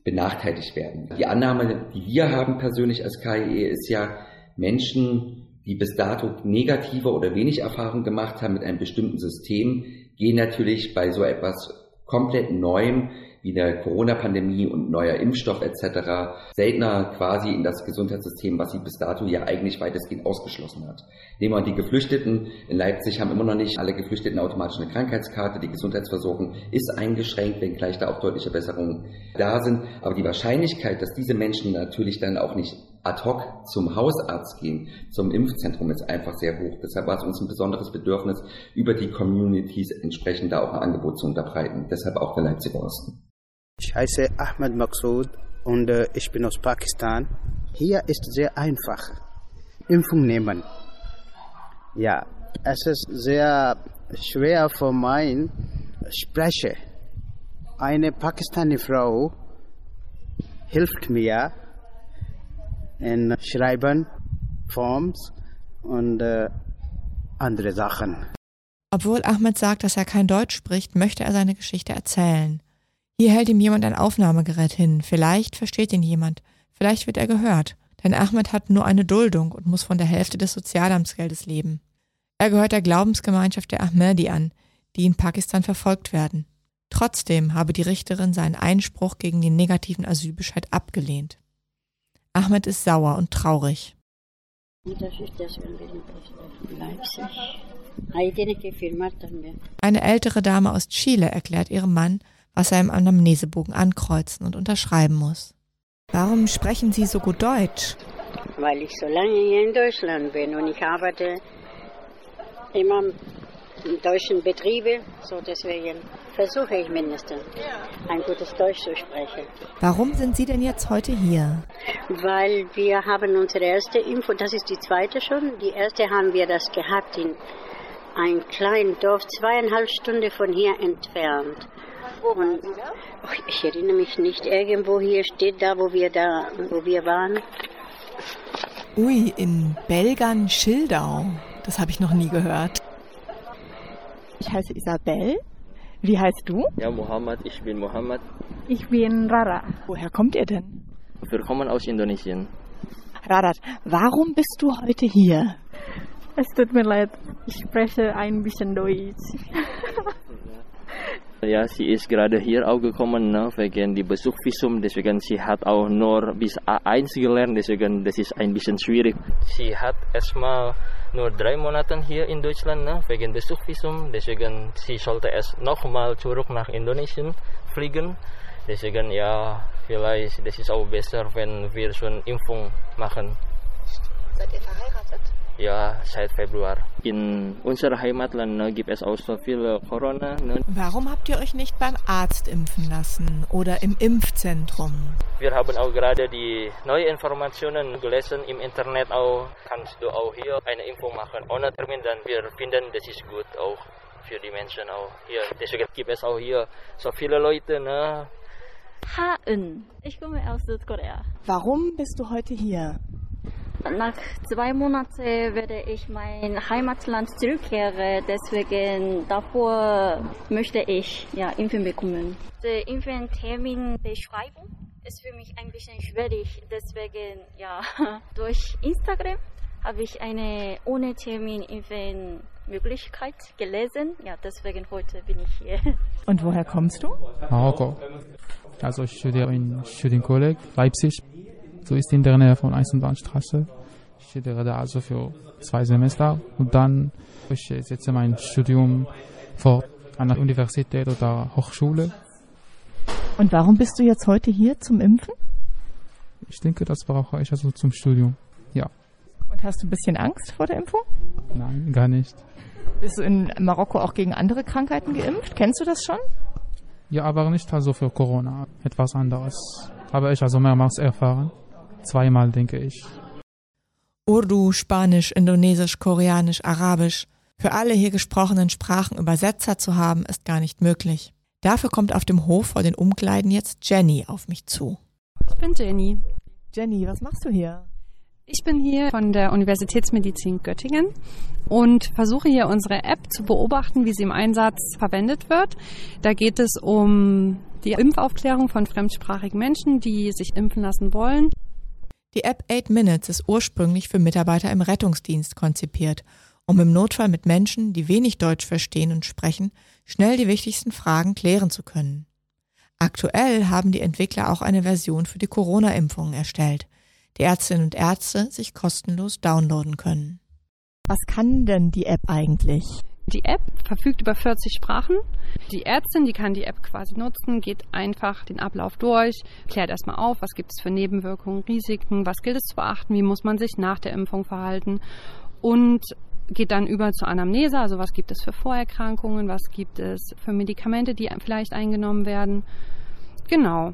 benachteiligt 0.06 0.74
werden. 0.78 1.10
Die 1.18 1.26
Annahme, 1.26 1.92
die 1.94 2.06
wir 2.06 2.32
haben 2.32 2.58
persönlich 2.60 3.04
als 3.04 3.20
KIE, 3.20 3.68
ist 3.68 3.90
ja, 3.90 4.26
Menschen, 4.56 5.60
die 5.66 5.76
bis 5.76 5.98
dato 5.98 6.38
negative 6.46 7.12
oder 7.12 7.36
wenig 7.36 7.60
Erfahrung 7.60 8.06
gemacht 8.06 8.42
haben 8.42 8.54
mit 8.54 8.64
einem 8.64 8.80
bestimmten 8.80 9.18
System, 9.18 9.84
gehen 10.16 10.38
natürlich 10.38 10.94
bei 10.94 11.12
so 11.12 11.24
etwas 11.24 11.87
komplett 12.08 12.52
Neuem 12.52 13.10
wie 13.42 13.54
der 13.54 13.82
Corona-Pandemie 13.82 14.66
und 14.66 14.90
neuer 14.90 15.16
Impfstoff 15.16 15.62
etc. 15.62 16.34
seltener 16.54 17.14
quasi 17.16 17.50
in 17.50 17.64
das 17.64 17.86
Gesundheitssystem, 17.86 18.58
was 18.58 18.72
sie 18.72 18.80
bis 18.80 18.98
dato 18.98 19.26
ja 19.26 19.44
eigentlich 19.44 19.80
weitestgehend 19.80 20.26
ausgeschlossen 20.26 20.88
hat. 20.88 21.02
Nehmen 21.40 21.54
wir 21.54 21.62
die 21.62 21.76
Geflüchteten. 21.76 22.48
In 22.68 22.78
Leipzig 22.78 23.22
haben 23.22 23.32
immer 23.32 23.44
noch 23.44 23.56
nicht 23.56 23.80
alle 23.80 23.94
Geflüchteten 23.94 24.40
automatisch 24.40 24.82
eine 24.82 24.92
Krankheitskarte. 24.92 25.60
Die 25.60 25.70
Gesundheitsversorgung 25.70 26.56
ist 26.72 26.92
eingeschränkt, 26.98 27.62
wenngleich 27.62 27.98
da 28.00 28.10
auch 28.10 28.20
deutliche 28.20 28.52
Besserungen 28.52 29.06
da 29.38 29.62
sind. 29.62 29.84
Aber 30.02 30.16
die 30.16 30.24
Wahrscheinlichkeit, 30.24 31.02
dass 31.02 31.14
diese 31.14 31.34
Menschen 31.34 31.72
natürlich 31.72 32.20
dann 32.20 32.38
auch 32.38 32.56
nicht 32.56 32.76
ad 33.08 33.24
hoc 33.24 33.42
zum 33.68 33.96
Hausarzt 33.96 34.60
gehen, 34.60 34.90
zum 35.12 35.32
Impfzentrum 35.32 35.90
ist 35.92 36.04
einfach 36.10 36.34
sehr 36.36 36.60
hoch. 36.60 36.78
Deshalb 36.84 37.08
war 37.08 37.18
es 37.18 37.24
uns 37.24 37.42
ein 37.42 37.48
besonderes 37.48 37.92
Bedürfnis, 37.92 38.42
über 38.76 38.94
die 38.94 39.10
Communities 39.10 39.92
entsprechend 40.04 40.52
da 40.52 40.62
auch 40.62 40.74
ein 40.74 40.80
Angebot 40.80 41.20
zu 41.20 41.28
unterbreiten. 41.28 41.88
Deshalb 41.90 42.18
auch 42.18 42.36
der 42.36 42.44
Leipziger 42.44 42.80
Osten. 42.84 43.24
Ich 43.80 43.96
heiße 43.96 44.28
Ahmed 44.38 44.76
Maksud 44.76 45.30
und 45.64 45.90
äh, 45.90 46.08
ich 46.14 46.32
bin 46.32 46.46
aus 46.46 46.58
Pakistan. 46.60 47.28
Hier 47.74 48.02
ist 48.08 48.34
sehr 48.34 48.58
einfach. 48.58 49.04
Impfung 49.88 50.26
nehmen. 50.26 50.64
Ja, 51.96 52.26
es 52.64 52.86
ist 52.86 53.08
sehr 53.10 53.78
schwer 54.16 54.70
für 54.70 54.92
mein 54.92 55.50
Spreche. 56.10 56.76
Eine 57.78 58.12
pakistanische 58.12 58.86
Frau 58.86 59.32
hilft 60.68 61.10
mir 61.10 61.52
in 63.00 63.36
Schreiben, 63.40 64.06
Forms 64.70 65.32
und 65.82 66.22
äh, 66.22 66.50
andere 67.38 67.72
Sachen. 67.72 68.26
Obwohl 68.92 69.24
Ahmed 69.24 69.58
sagt, 69.58 69.84
dass 69.84 69.98
er 69.98 70.06
kein 70.06 70.28
Deutsch 70.28 70.56
spricht, 70.56 70.96
möchte 70.96 71.24
er 71.24 71.32
seine 71.32 71.56
Geschichte 71.56 71.94
erzählen. 71.94 72.62
Hier 73.20 73.32
hält 73.32 73.50
ihm 73.50 73.60
jemand 73.60 73.84
ein 73.84 73.96
Aufnahmegerät 73.96 74.74
hin. 74.74 75.02
Vielleicht 75.02 75.56
versteht 75.56 75.92
ihn 75.92 76.04
jemand. 76.04 76.42
Vielleicht 76.74 77.08
wird 77.08 77.18
er 77.18 77.28
gehört. 77.28 77.76
Denn 78.04 78.14
Ahmed 78.14 78.54
hat 78.54 78.70
nur 78.70 78.86
eine 78.86 79.06
Duldung 79.06 79.52
und 79.52 79.66
muss 79.66 79.84
von 79.84 79.98
der 79.98 80.08
Hälfte 80.08 80.38
des 80.38 80.54
Sozialamtsgeldes 80.54 81.46
leben. 81.48 81.82
Er 82.38 82.52
gehört 82.52 82.72
der 82.72 82.84
Glaubensgemeinschaft 82.84 83.72
der 83.72 83.82
Ahmadi 83.82 84.30
an, 84.30 84.52
die 84.96 85.06
in 85.06 85.16
Pakistan 85.16 85.64
verfolgt 85.64 86.14
werden. 86.14 86.46
Trotzdem 86.90 87.54
habe 87.54 87.74
die 87.74 87.82
Richterin 87.82 88.34
seinen 88.34 88.56
Einspruch 88.56 89.18
gegen 89.18 89.42
den 89.42 89.56
negativen 89.56 90.06
Asylbescheid 90.06 90.72
abgelehnt. 90.72 91.40
Ahmed 92.38 92.68
ist 92.68 92.84
sauer 92.84 93.18
und 93.18 93.32
traurig. 93.32 93.96
Eine 99.82 100.02
ältere 100.04 100.42
Dame 100.44 100.72
aus 100.72 100.88
Chile 100.88 101.26
erklärt 101.32 101.72
ihrem 101.72 101.94
Mann, 101.96 102.20
was 102.54 102.72
er 102.72 102.80
im 102.80 102.92
Anamnesebogen 102.92 103.74
ankreuzen 103.74 104.46
und 104.46 104.56
unterschreiben 104.56 105.16
muss. 105.16 105.56
Warum 106.12 106.46
sprechen 106.46 106.92
Sie 106.92 107.08
so 107.08 107.20
gut 107.20 107.42
Deutsch? 107.42 107.96
Weil 108.58 108.84
ich 108.84 108.92
so 109.00 109.08
lange 109.08 109.40
hier 109.50 109.68
in 109.68 109.74
Deutschland 109.74 110.32
bin 110.32 110.56
und 110.56 110.68
ich 110.68 110.82
arbeite 110.84 111.38
immer 112.74 113.02
deutschen 114.04 114.42
Betrieben, 114.44 115.02
so 115.22 115.40
deswegen 115.42 115.98
versuche 116.36 116.78
ich 116.78 116.90
mindestens 116.90 117.42
ein 118.08 118.22
gutes 118.24 118.54
Deutsch 118.56 118.80
zu 118.80 118.96
sprechen. 118.96 119.48
Warum 119.80 120.14
sind 120.14 120.36
Sie 120.36 120.46
denn 120.46 120.62
jetzt 120.62 120.90
heute 120.90 121.12
hier? 121.12 121.64
Weil 122.10 122.66
wir 122.74 123.04
haben 123.06 123.36
unsere 123.36 123.66
erste 123.66 124.00
Info, 124.00 124.34
das 124.34 124.54
ist 124.54 124.70
die 124.70 124.80
zweite 124.80 125.22
schon, 125.22 125.58
die 125.60 125.70
erste 125.70 126.10
haben 126.10 126.34
wir 126.34 126.48
das 126.48 126.72
gehabt 126.72 127.18
in 127.18 127.36
einem 128.16 128.48
kleinen 128.48 129.00
Dorf, 129.00 129.26
zweieinhalb 129.28 129.90
Stunden 129.90 130.32
von 130.32 130.52
hier 130.52 130.74
entfernt. 130.80 131.68
Und 132.24 132.60
ich 133.48 133.64
erinnere 133.64 133.96
mich 133.96 134.18
nicht, 134.18 134.46
irgendwo 134.46 135.00
hier 135.00 135.24
steht 135.24 135.62
da, 135.62 135.78
wo 135.78 135.92
wir 135.92 136.10
da, 136.10 136.48
wo 136.70 136.84
wir 136.84 137.06
waren. 137.06 137.40
Ui, 138.96 139.34
in 139.38 139.76
Belgern-Schildau. 139.88 141.26
Das 141.66 141.78
habe 141.80 141.92
ich 141.92 142.00
noch 142.00 142.14
nie 142.14 142.30
gehört. 142.30 142.82
Ich 144.40 144.52
heiße 144.52 144.74
Isabel. 144.76 145.38
Wie 146.02 146.18
heißt 146.18 146.44
du? 146.46 146.64
Ja, 146.78 146.92
Muhammad. 146.92 147.40
Ich 147.44 147.62
bin 147.64 147.80
Muhammad. 147.80 148.22
Ich 148.68 148.88
bin 148.88 149.30
Rara. 149.30 149.64
Woher 149.88 150.10
kommt 150.10 150.36
ihr 150.36 150.46
denn? 150.46 150.84
Wir 151.30 151.40
kommen 151.40 151.68
aus 151.68 151.88
Indonesien. 151.88 152.48
Rarat, 153.28 153.58
warum 153.84 154.34
bist 154.36 154.58
du 154.60 154.72
heute 154.72 155.06
hier? 155.06 155.56
Es 156.36 156.48
tut 156.56 156.72
mir 156.72 156.84
leid, 156.84 157.10
ich 157.48 157.56
spreche 157.56 158.16
ein 158.16 158.44
bisschen 158.44 158.76
Deutsch. 158.76 159.34
Ja, 161.42 161.68
sie 161.68 161.86
ist 161.92 162.10
gerade 162.10 162.40
hier 162.40 162.68
auch 162.68 162.80
gekommen, 162.80 163.30
ne, 163.30 163.52
wegen 163.58 163.94
die 163.94 164.02
Besuchvisum, 164.02 164.82
deswegen 164.82 165.20
sie 165.20 165.40
hat 165.40 165.68
auch 165.68 165.88
nur 165.88 166.34
bis 166.34 166.58
A1 166.66 167.14
gelernt, 167.14 167.56
deswegen 167.56 168.04
das 168.04 168.18
ist 168.18 168.36
ein 168.40 168.54
bisschen 168.54 168.80
schwierig. 168.80 169.16
Sie 169.46 169.78
hat 169.78 169.96
erstmal 170.16 170.74
nur 171.14 171.32
drei 171.32 171.56
Monate 171.58 172.02
hier 172.02 172.28
in 172.28 172.42
Deutschland, 172.42 172.84
ne, 172.84 173.02
wegen 173.08 173.34
Besuchvisum, 173.34 174.12
deswegen 174.12 174.72
sie 174.76 174.98
sollte 174.98 175.30
erst 175.30 175.58
nochmal 175.62 176.18
zurück 176.18 176.50
nach 176.50 176.70
Indonesien 176.70 177.34
fliegen. 177.74 178.18
Deswegen 178.68 179.12
ja, 179.12 179.64
vielleicht 179.86 180.46
das 180.46 180.60
ist 180.60 180.70
auch 180.70 180.86
besser, 180.86 181.34
wenn 181.34 181.74
wir 181.74 181.94
schon 181.94 182.22
Impfung 182.26 182.72
machen. 182.98 183.38
Seid 184.36 184.54
ihr 184.54 184.62
verheiratet? 184.62 185.22
Ja, 185.58 186.00
seit 186.04 186.32
Februar. 186.34 186.78
In 187.02 187.58
unserer 187.64 188.00
Heimatland 188.00 188.58
ne, 188.58 188.72
gibt 188.72 188.90
es 188.90 189.02
auch 189.02 189.18
so 189.18 189.38
viele 189.38 189.80
Corona. 189.90 190.36
Ne. 190.36 190.62
Warum 190.68 191.10
habt 191.10 191.28
ihr 191.30 191.40
euch 191.40 191.56
nicht 191.56 191.80
beim 191.80 191.96
Arzt 192.06 192.48
impfen 192.48 192.88
lassen 192.90 193.46
oder 193.50 193.82
im 193.82 193.98
Impfzentrum? 193.98 194.94
Wir 195.40 195.52
haben 195.52 195.76
auch 195.78 195.92
gerade 195.92 196.30
die 196.30 196.72
neuen 196.86 197.08
Informationen 197.08 198.00
gelesen 198.00 198.42
im 198.48 198.60
Internet 198.60 199.12
auch. 199.12 199.48
Kannst 199.68 199.98
du 200.00 200.10
auch 200.10 200.34
hier 200.36 200.60
eine 200.66 200.84
Impfung 200.84 201.16
machen 201.16 201.44
ohne 201.50 201.74
Termin, 201.74 202.02
dann 202.04 202.20
wir 202.26 202.44
finden, 202.58 202.84
das 202.94 203.08
ist 203.08 203.28
gut 203.28 203.48
auch 203.58 203.80
für 204.28 204.40
die 204.40 204.52
Menschen 204.52 204.88
auch 204.90 205.10
hier. 205.28 205.42
Deswegen 205.60 205.88
gibt 205.96 206.10
es 206.10 206.24
auch 206.24 206.38
hier 206.38 206.68
so 206.98 207.12
viele 207.12 207.40
Leute, 207.40 207.80
ne. 207.80 208.28
Ha-In. 209.18 209.86
Ich 210.04 210.20
komme 210.20 210.42
aus 210.52 210.64
Südkorea. 210.66 211.24
Warum 211.46 211.96
bist 211.96 212.20
du 212.20 212.30
heute 212.30 212.54
hier? 212.54 213.00
Nach 213.84 214.14
zwei 214.50 214.74
Monaten 214.74 215.56
werde 215.56 215.82
ich 215.82 216.10
mein 216.10 216.58
Heimatland 216.70 217.30
zurückkehren. 217.40 218.24
Deswegen 218.28 219.28
davor 219.28 220.22
möchte 220.50 220.80
ich 220.80 221.28
ja, 221.34 221.50
Impfen 221.52 221.84
bekommen. 221.84 222.36
Die 222.64 222.92
Impfterminbeschreibung 222.92 224.68
ist 225.06 225.26
für 225.26 225.36
mich 225.36 225.54
ein 225.58 225.72
bisschen 225.72 226.02
schwierig. 226.02 226.62
Deswegen 226.70 227.42
ja 227.58 227.82
durch 228.36 228.76
Instagram 228.82 229.38
habe 229.84 230.02
ich 230.02 230.22
eine 230.22 230.78
ohne 230.86 231.14
Termin 231.14 231.62
Impfen 231.62 232.42
Möglichkeit 232.68 233.36
gelesen. 233.58 234.16
Ja, 234.26 234.36
deswegen 234.44 234.86
heute 234.92 235.22
bin 235.26 235.40
ich 235.40 235.58
hier. 235.60 235.80
Und 236.26 236.44
woher 236.44 236.66
kommst 236.66 237.02
du? 237.04 237.10
Marokko. 237.50 237.96
Also 238.82 239.04
ich 239.04 239.12
studiere 239.18 239.54
in 239.54 239.84
Studienkolleg 239.86 240.58
Leipzig. 240.76 241.22
So 241.88 241.96
ist 241.96 242.12
in 242.12 242.22
der 242.22 242.38
Nähe 242.38 242.58
von 242.58 242.74
Eisenbahnstraße. 242.74 243.66
Ich 244.20 244.28
studiere 244.28 244.66
da 244.66 244.76
also 244.76 245.00
für 245.00 245.34
zwei 245.62 245.86
Semester 245.86 246.38
und 246.58 246.76
dann 246.76 247.14
ich 247.50 247.66
setze 247.82 248.12
mein 248.12 248.38
Studium 248.38 249.08
fort 249.56 249.88
an 250.18 250.28
der 250.28 250.38
Universität 250.38 251.08
oder 251.08 251.50
Hochschule. 251.56 252.12
Und 253.38 253.54
warum 253.54 253.78
bist 253.78 253.98
du 253.98 254.04
jetzt 254.04 254.28
heute 254.28 254.52
hier 254.52 254.78
zum 254.82 255.00
Impfen? 255.00 255.34
Ich 256.50 256.60
denke, 256.60 256.84
das 256.84 257.06
brauche 257.08 257.42
ich 257.42 257.52
also 257.52 257.72
zum 257.72 257.94
Studium. 257.94 258.36
Ja. 258.74 258.90
Und 259.50 259.64
hast 259.64 259.82
du 259.82 259.88
ein 259.88 259.90
bisschen 259.90 260.18
Angst 260.18 260.52
vor 260.52 260.66
der 260.66 260.76
Impfung? 260.80 261.04
Nein, 261.54 261.94
gar 261.94 262.10
nicht. 262.10 262.36
Bist 263.00 263.18
du 263.18 263.22
in 263.22 263.50
Marokko 263.62 264.00
auch 264.00 264.14
gegen 264.14 264.34
andere 264.34 264.66
Krankheiten 264.66 265.14
geimpft? 265.14 265.56
Kennst 265.56 265.80
du 265.80 265.86
das 265.86 266.04
schon? 266.04 266.18
Ja, 267.10 267.24
aber 267.24 267.50
nicht 267.50 267.74
also 267.74 267.94
für 267.94 268.10
Corona. 268.10 268.68
Etwas 268.84 269.16
anderes. 269.16 269.90
Habe 270.12 270.34
ich 270.34 270.42
also 270.42 270.60
mehrmals 270.60 270.98
erfahren. 270.98 271.50
Zweimal, 272.08 272.52
denke 272.52 272.78
ich. 272.78 273.06
Urdu, 274.26 274.72
Spanisch, 274.72 275.32
Indonesisch, 275.32 276.00
Koreanisch, 276.00 276.64
Arabisch. 276.64 277.28
Für 277.60 277.72
alle 277.72 277.94
hier 277.94 278.12
gesprochenen 278.12 278.70
Sprachen 278.70 279.18
Übersetzer 279.18 279.78
zu 279.78 279.96
haben, 279.96 280.24
ist 280.26 280.46
gar 280.46 280.60
nicht 280.60 280.82
möglich. 280.82 281.34
Dafür 281.62 281.90
kommt 281.90 282.14
auf 282.14 282.24
dem 282.24 282.46
Hof 282.46 282.68
vor 282.68 282.84
den 282.84 282.94
Umkleiden 282.94 283.52
jetzt 283.52 283.90
Jenny 283.90 284.26
auf 284.28 284.48
mich 284.48 284.66
zu. 284.66 284.98
bin 285.60 285.74
Jenny. 285.76 286.18
Jenny, 286.74 287.08
was 287.08 287.22
machst 287.22 287.44
du 287.46 287.50
hier? 287.50 287.86
Ich 288.46 288.64
bin 288.64 288.80
hier 288.80 289.10
von 289.10 289.34
der 289.34 289.52
Universitätsmedizin 289.52 290.62
Göttingen 290.64 291.08
und 291.68 292.12
versuche 292.16 292.48
hier 292.48 292.68
unsere 292.68 293.04
App 293.04 293.20
zu 293.30 293.44
beobachten, 293.44 294.06
wie 294.06 294.14
sie 294.14 294.24
im 294.24 294.32
Einsatz 294.32 294.96
verwendet 294.98 295.50
wird. 295.50 295.76
Da 296.22 296.34
geht 296.34 296.60
es 296.60 296.78
um 296.82 297.58
die 297.84 297.92
Impfaufklärung 297.94 298.70
von 298.70 298.86
fremdsprachigen 298.86 299.60
Menschen, 299.60 300.00
die 300.00 300.32
sich 300.32 300.56
impfen 300.56 300.84
lassen 300.84 301.14
wollen. 301.14 301.50
Die 302.34 302.44
App 302.44 302.64
8 302.72 302.90
Minutes 302.90 303.30
ist 303.30 303.44
ursprünglich 303.48 304.10
für 304.10 304.20
Mitarbeiter 304.20 304.72
im 304.72 304.82
Rettungsdienst 304.82 305.56
konzipiert, 305.56 306.24
um 306.66 306.80
im 306.80 306.92
Notfall 306.92 307.30
mit 307.30 307.46
Menschen, 307.46 307.94
die 307.94 308.08
wenig 308.08 308.38
Deutsch 308.38 308.66
verstehen 308.66 309.12
und 309.12 309.26
sprechen, 309.26 309.72
schnell 310.06 310.38
die 310.38 310.48
wichtigsten 310.48 310.92
Fragen 310.92 311.36
klären 311.36 311.70
zu 311.70 311.84
können. 311.84 312.26
Aktuell 313.00 313.68
haben 313.68 313.92
die 313.92 314.02
Entwickler 314.02 314.52
auch 314.52 314.62
eine 314.62 314.84
Version 314.84 315.26
für 315.26 315.40
die 315.40 315.48
Corona-Impfungen 315.48 316.34
erstellt– 316.34 316.88
die 317.38 317.44
Ärztinnen 317.44 317.84
und 317.86 317.96
Ärzte 317.96 318.52
sich 318.52 318.74
kostenlos 318.74 319.40
downloaden 319.40 319.98
können. 319.98 320.40
Was 321.08 321.20
kann 321.28 321.66
denn 321.66 321.92
die 321.92 322.06
App 322.06 322.22
eigentlich? 322.28 322.84
Die 323.34 323.44
App 323.44 323.60
verfügt 323.84 324.22
über 324.22 324.36
40 324.36 324.72
Sprachen. 324.74 325.18
Die 325.74 325.86
Ärztin, 325.86 326.24
die 326.24 326.32
kann 326.32 326.54
die 326.54 326.64
App 326.64 326.82
quasi 326.82 327.20
nutzen, 327.20 327.60
geht 327.60 327.84
einfach 327.92 328.46
den 328.46 328.62
Ablauf 328.62 328.96
durch, 328.96 329.42
klärt 329.68 329.90
erstmal 329.90 330.16
auf, 330.16 330.42
was 330.42 330.52
gibt 330.52 330.72
es 330.72 330.82
für 330.82 330.92
Nebenwirkungen, 330.92 331.64
Risiken, 331.68 332.26
was 332.26 332.38
gilt 332.42 332.56
es 332.56 332.64
zu 332.64 332.76
beachten, 332.78 333.14
wie 333.16 333.24
muss 333.24 333.44
man 333.44 333.58
sich 333.58 333.72
nach 333.78 334.00
der 334.00 334.14
Impfung 334.14 334.46
verhalten 334.46 335.02
und 335.60 336.06
geht 336.48 336.72
dann 336.72 336.88
über 336.88 337.12
zur 337.12 337.28
Anamnese, 337.28 337.78
also 337.78 337.98
was 337.98 338.14
gibt 338.14 338.32
es 338.32 338.42
für 338.42 338.54
Vorerkrankungen, 338.54 339.50
was 339.50 339.64
gibt 339.72 340.00
es 340.00 340.34
für 340.38 340.54
Medikamente, 340.54 341.14
die 341.14 341.30
vielleicht 341.44 341.74
eingenommen 341.74 342.26
werden. 342.26 342.64
Genau. 343.50 343.94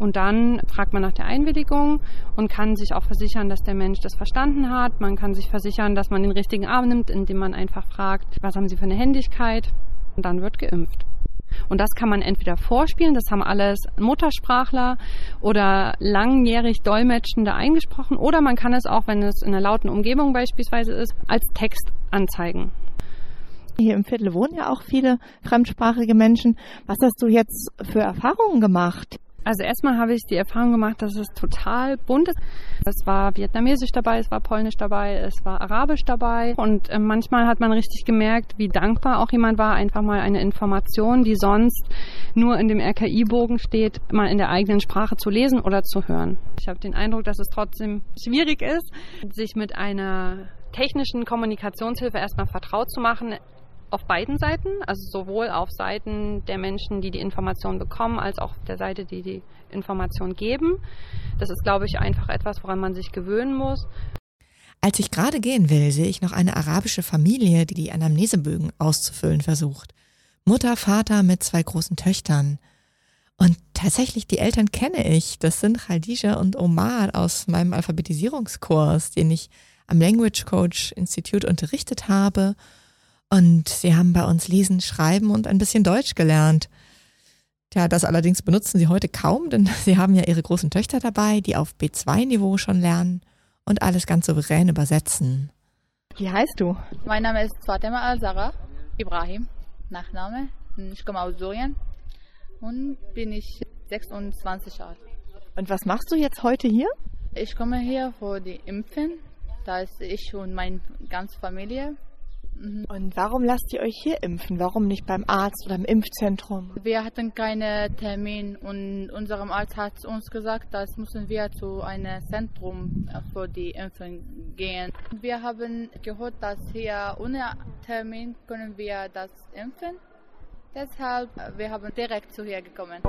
Und 0.00 0.16
dann 0.16 0.60
fragt 0.66 0.94
man 0.94 1.02
nach 1.02 1.12
der 1.12 1.26
Einwilligung 1.26 2.00
und 2.34 2.50
kann 2.50 2.74
sich 2.74 2.94
auch 2.94 3.04
versichern, 3.04 3.50
dass 3.50 3.60
der 3.60 3.74
Mensch 3.74 4.00
das 4.00 4.16
verstanden 4.16 4.70
hat. 4.70 4.98
Man 4.98 5.14
kann 5.14 5.34
sich 5.34 5.48
versichern, 5.50 5.94
dass 5.94 6.08
man 6.08 6.22
den 6.22 6.32
richtigen 6.32 6.66
Arm 6.66 6.88
nimmt, 6.88 7.10
indem 7.10 7.36
man 7.36 7.52
einfach 7.52 7.84
fragt, 7.86 8.38
was 8.40 8.56
haben 8.56 8.66
Sie 8.66 8.78
für 8.78 8.84
eine 8.84 8.94
Händigkeit? 8.94 9.68
Und 10.16 10.24
dann 10.24 10.40
wird 10.40 10.58
geimpft. 10.58 11.04
Und 11.68 11.80
das 11.80 11.90
kann 11.90 12.08
man 12.08 12.22
entweder 12.22 12.56
vorspielen, 12.56 13.12
das 13.12 13.30
haben 13.30 13.42
alles 13.42 13.78
Muttersprachler 13.98 14.96
oder 15.40 15.94
langjährig 15.98 16.78
Dolmetschende 16.82 17.52
eingesprochen, 17.52 18.16
oder 18.16 18.40
man 18.40 18.56
kann 18.56 18.72
es 18.72 18.86
auch, 18.86 19.06
wenn 19.06 19.22
es 19.22 19.42
in 19.42 19.48
einer 19.48 19.60
lauten 19.60 19.88
Umgebung 19.88 20.32
beispielsweise 20.32 20.94
ist, 20.94 21.12
als 21.26 21.44
Text 21.54 21.92
anzeigen. 22.10 22.70
Hier 23.78 23.94
im 23.94 24.04
Viertel 24.04 24.32
wohnen 24.32 24.54
ja 24.56 24.70
auch 24.70 24.82
viele 24.82 25.18
fremdsprachige 25.42 26.14
Menschen. 26.14 26.56
Was 26.86 26.98
hast 27.02 27.20
du 27.20 27.26
jetzt 27.26 27.70
für 27.82 28.00
Erfahrungen 28.00 28.60
gemacht? 28.60 29.18
Also 29.44 29.62
erstmal 29.64 29.98
habe 29.98 30.14
ich 30.14 30.22
die 30.28 30.36
Erfahrung 30.36 30.72
gemacht, 30.72 31.00
dass 31.00 31.16
es 31.16 31.28
total 31.28 31.96
bunt 31.96 32.28
ist. 32.28 32.38
Es 32.84 33.06
war 33.06 33.36
vietnamesisch 33.36 33.90
dabei, 33.92 34.18
es 34.18 34.30
war 34.30 34.40
polnisch 34.40 34.76
dabei, 34.76 35.14
es 35.16 35.34
war 35.44 35.60
arabisch 35.60 36.04
dabei 36.04 36.54
und 36.56 36.90
äh, 36.90 36.98
manchmal 36.98 37.46
hat 37.46 37.60
man 37.60 37.72
richtig 37.72 38.04
gemerkt, 38.04 38.54
wie 38.58 38.68
dankbar 38.68 39.20
auch 39.20 39.30
jemand 39.32 39.58
war, 39.58 39.74
einfach 39.74 40.02
mal 40.02 40.20
eine 40.20 40.40
Information, 40.40 41.22
die 41.22 41.36
sonst 41.36 41.88
nur 42.34 42.58
in 42.58 42.68
dem 42.68 42.80
RKI-Bogen 42.80 43.58
steht, 43.58 44.00
mal 44.12 44.26
in 44.26 44.38
der 44.38 44.50
eigenen 44.50 44.80
Sprache 44.80 45.16
zu 45.16 45.30
lesen 45.30 45.60
oder 45.60 45.82
zu 45.82 46.06
hören. 46.06 46.38
Ich 46.60 46.68
habe 46.68 46.78
den 46.78 46.94
Eindruck, 46.94 47.24
dass 47.24 47.38
es 47.38 47.48
trotzdem 47.48 48.02
schwierig 48.22 48.62
ist, 48.62 48.92
sich 49.30 49.54
mit 49.56 49.74
einer 49.74 50.48
technischen 50.72 51.24
Kommunikationshilfe 51.24 52.18
erstmal 52.18 52.46
vertraut 52.46 52.90
zu 52.90 53.00
machen 53.00 53.34
auf 53.90 54.04
beiden 54.04 54.38
Seiten, 54.38 54.68
also 54.86 55.02
sowohl 55.02 55.48
auf 55.48 55.70
Seiten 55.70 56.44
der 56.46 56.58
Menschen, 56.58 57.00
die 57.00 57.10
die 57.10 57.20
Information 57.20 57.78
bekommen, 57.78 58.18
als 58.18 58.38
auch 58.38 58.50
auf 58.50 58.64
der 58.66 58.78
Seite, 58.78 59.04
die 59.04 59.22
die 59.22 59.42
Information 59.70 60.34
geben. 60.34 60.78
Das 61.38 61.50
ist, 61.50 61.62
glaube 61.62 61.86
ich, 61.86 61.98
einfach 61.98 62.28
etwas, 62.28 62.62
woran 62.62 62.78
man 62.78 62.94
sich 62.94 63.12
gewöhnen 63.12 63.54
muss. 63.54 63.86
Als 64.80 64.98
ich 64.98 65.10
gerade 65.10 65.40
gehen 65.40 65.68
will, 65.68 65.90
sehe 65.90 66.06
ich 66.06 66.22
noch 66.22 66.32
eine 66.32 66.56
arabische 66.56 67.02
Familie, 67.02 67.66
die 67.66 67.74
die 67.74 67.92
Anamnesebögen 67.92 68.72
auszufüllen 68.78 69.42
versucht. 69.42 69.92
Mutter, 70.44 70.76
Vater 70.76 71.22
mit 71.22 71.42
zwei 71.42 71.62
großen 71.62 71.96
Töchtern. 71.96 72.58
Und 73.36 73.56
tatsächlich, 73.74 74.26
die 74.26 74.38
Eltern 74.38 74.70
kenne 74.70 75.06
ich. 75.16 75.38
Das 75.38 75.60
sind 75.60 75.78
Khadija 75.78 76.34
und 76.34 76.56
Omar 76.56 77.10
aus 77.14 77.46
meinem 77.46 77.72
Alphabetisierungskurs, 77.74 79.10
den 79.10 79.30
ich 79.30 79.50
am 79.86 80.00
Language 80.00 80.44
Coach 80.44 80.92
Institute 80.92 81.46
unterrichtet 81.46 82.08
habe 82.08 82.54
und 83.30 83.68
sie 83.68 83.94
haben 83.94 84.12
bei 84.12 84.24
uns 84.24 84.48
lesen, 84.48 84.80
schreiben 84.80 85.30
und 85.30 85.46
ein 85.46 85.58
bisschen 85.58 85.84
Deutsch 85.84 86.14
gelernt. 86.14 86.68
Tja, 87.70 87.86
das 87.86 88.04
allerdings 88.04 88.42
benutzen 88.42 88.78
sie 88.78 88.88
heute 88.88 89.08
kaum, 89.08 89.48
denn 89.48 89.66
sie 89.84 89.96
haben 89.96 90.14
ja 90.14 90.24
ihre 90.24 90.42
großen 90.42 90.70
Töchter 90.70 90.98
dabei, 90.98 91.40
die 91.40 91.56
auf 91.56 91.74
B2-Niveau 91.80 92.58
schon 92.58 92.80
lernen 92.80 93.22
und 93.64 93.82
alles 93.82 94.06
ganz 94.06 94.26
souverän 94.26 94.68
übersetzen. 94.68 95.50
Wie 96.16 96.28
heißt 96.28 96.54
du? 96.58 96.76
Mein 97.04 97.22
Name 97.22 97.44
ist 97.44 97.54
Fatima 97.64 98.02
Al-Zara 98.02 98.52
Ibrahim, 98.98 99.48
Nachname. 99.88 100.48
Ich 100.92 101.04
komme 101.04 101.20
aus 101.20 101.38
Syrien 101.38 101.76
und 102.60 102.96
bin 103.14 103.32
ich 103.32 103.62
26 103.88 104.78
Jahre. 104.78 104.96
Und 105.56 105.68
was 105.68 105.84
machst 105.84 106.10
du 106.10 106.16
jetzt 106.16 106.42
heute 106.42 106.68
hier? 106.68 106.88
Ich 107.34 107.54
komme 107.54 107.78
hier 107.78 108.12
für 108.18 108.40
die 108.40 108.60
Impfen. 108.66 109.18
Da 109.64 109.80
ist 109.80 110.00
ich 110.00 110.34
und 110.34 110.52
meine 110.52 110.80
ganze 111.08 111.38
Familie. 111.38 111.96
Mhm. 112.60 112.84
Und 112.88 113.16
warum 113.16 113.42
lasst 113.42 113.72
ihr 113.72 113.80
euch 113.80 113.96
hier 114.02 114.22
impfen? 114.22 114.60
Warum 114.60 114.86
nicht 114.86 115.06
beim 115.06 115.24
Arzt 115.26 115.64
oder 115.66 115.76
im 115.76 115.86
Impfzentrum? 115.86 116.74
Wir 116.82 117.02
hatten 117.04 117.34
keinen 117.34 117.96
Termin 117.96 118.56
und 118.56 119.10
unser 119.10 119.40
Arzt 119.50 119.76
hat 119.76 120.04
uns 120.04 120.30
gesagt, 120.30 120.66
das 120.72 120.94
müssen 120.98 121.28
wir 121.28 121.50
zu 121.52 121.80
einem 121.80 122.22
Zentrum 122.26 123.08
für 123.32 123.48
die 123.48 123.70
Impfung 123.70 124.54
gehen. 124.56 124.92
Wir 125.20 125.42
haben 125.42 125.88
gehört, 126.02 126.34
dass 126.40 126.58
hier 126.72 127.16
ohne 127.18 127.52
Termin 127.86 128.36
können 128.46 128.76
wir 128.76 129.08
das 129.12 129.30
impfen. 129.54 129.96
Deshalb 130.74 131.30
wir 131.56 131.70
haben 131.70 131.92
direkt 131.94 132.32
zu 132.34 132.44
hier 132.44 132.60
gekommen. 132.60 133.02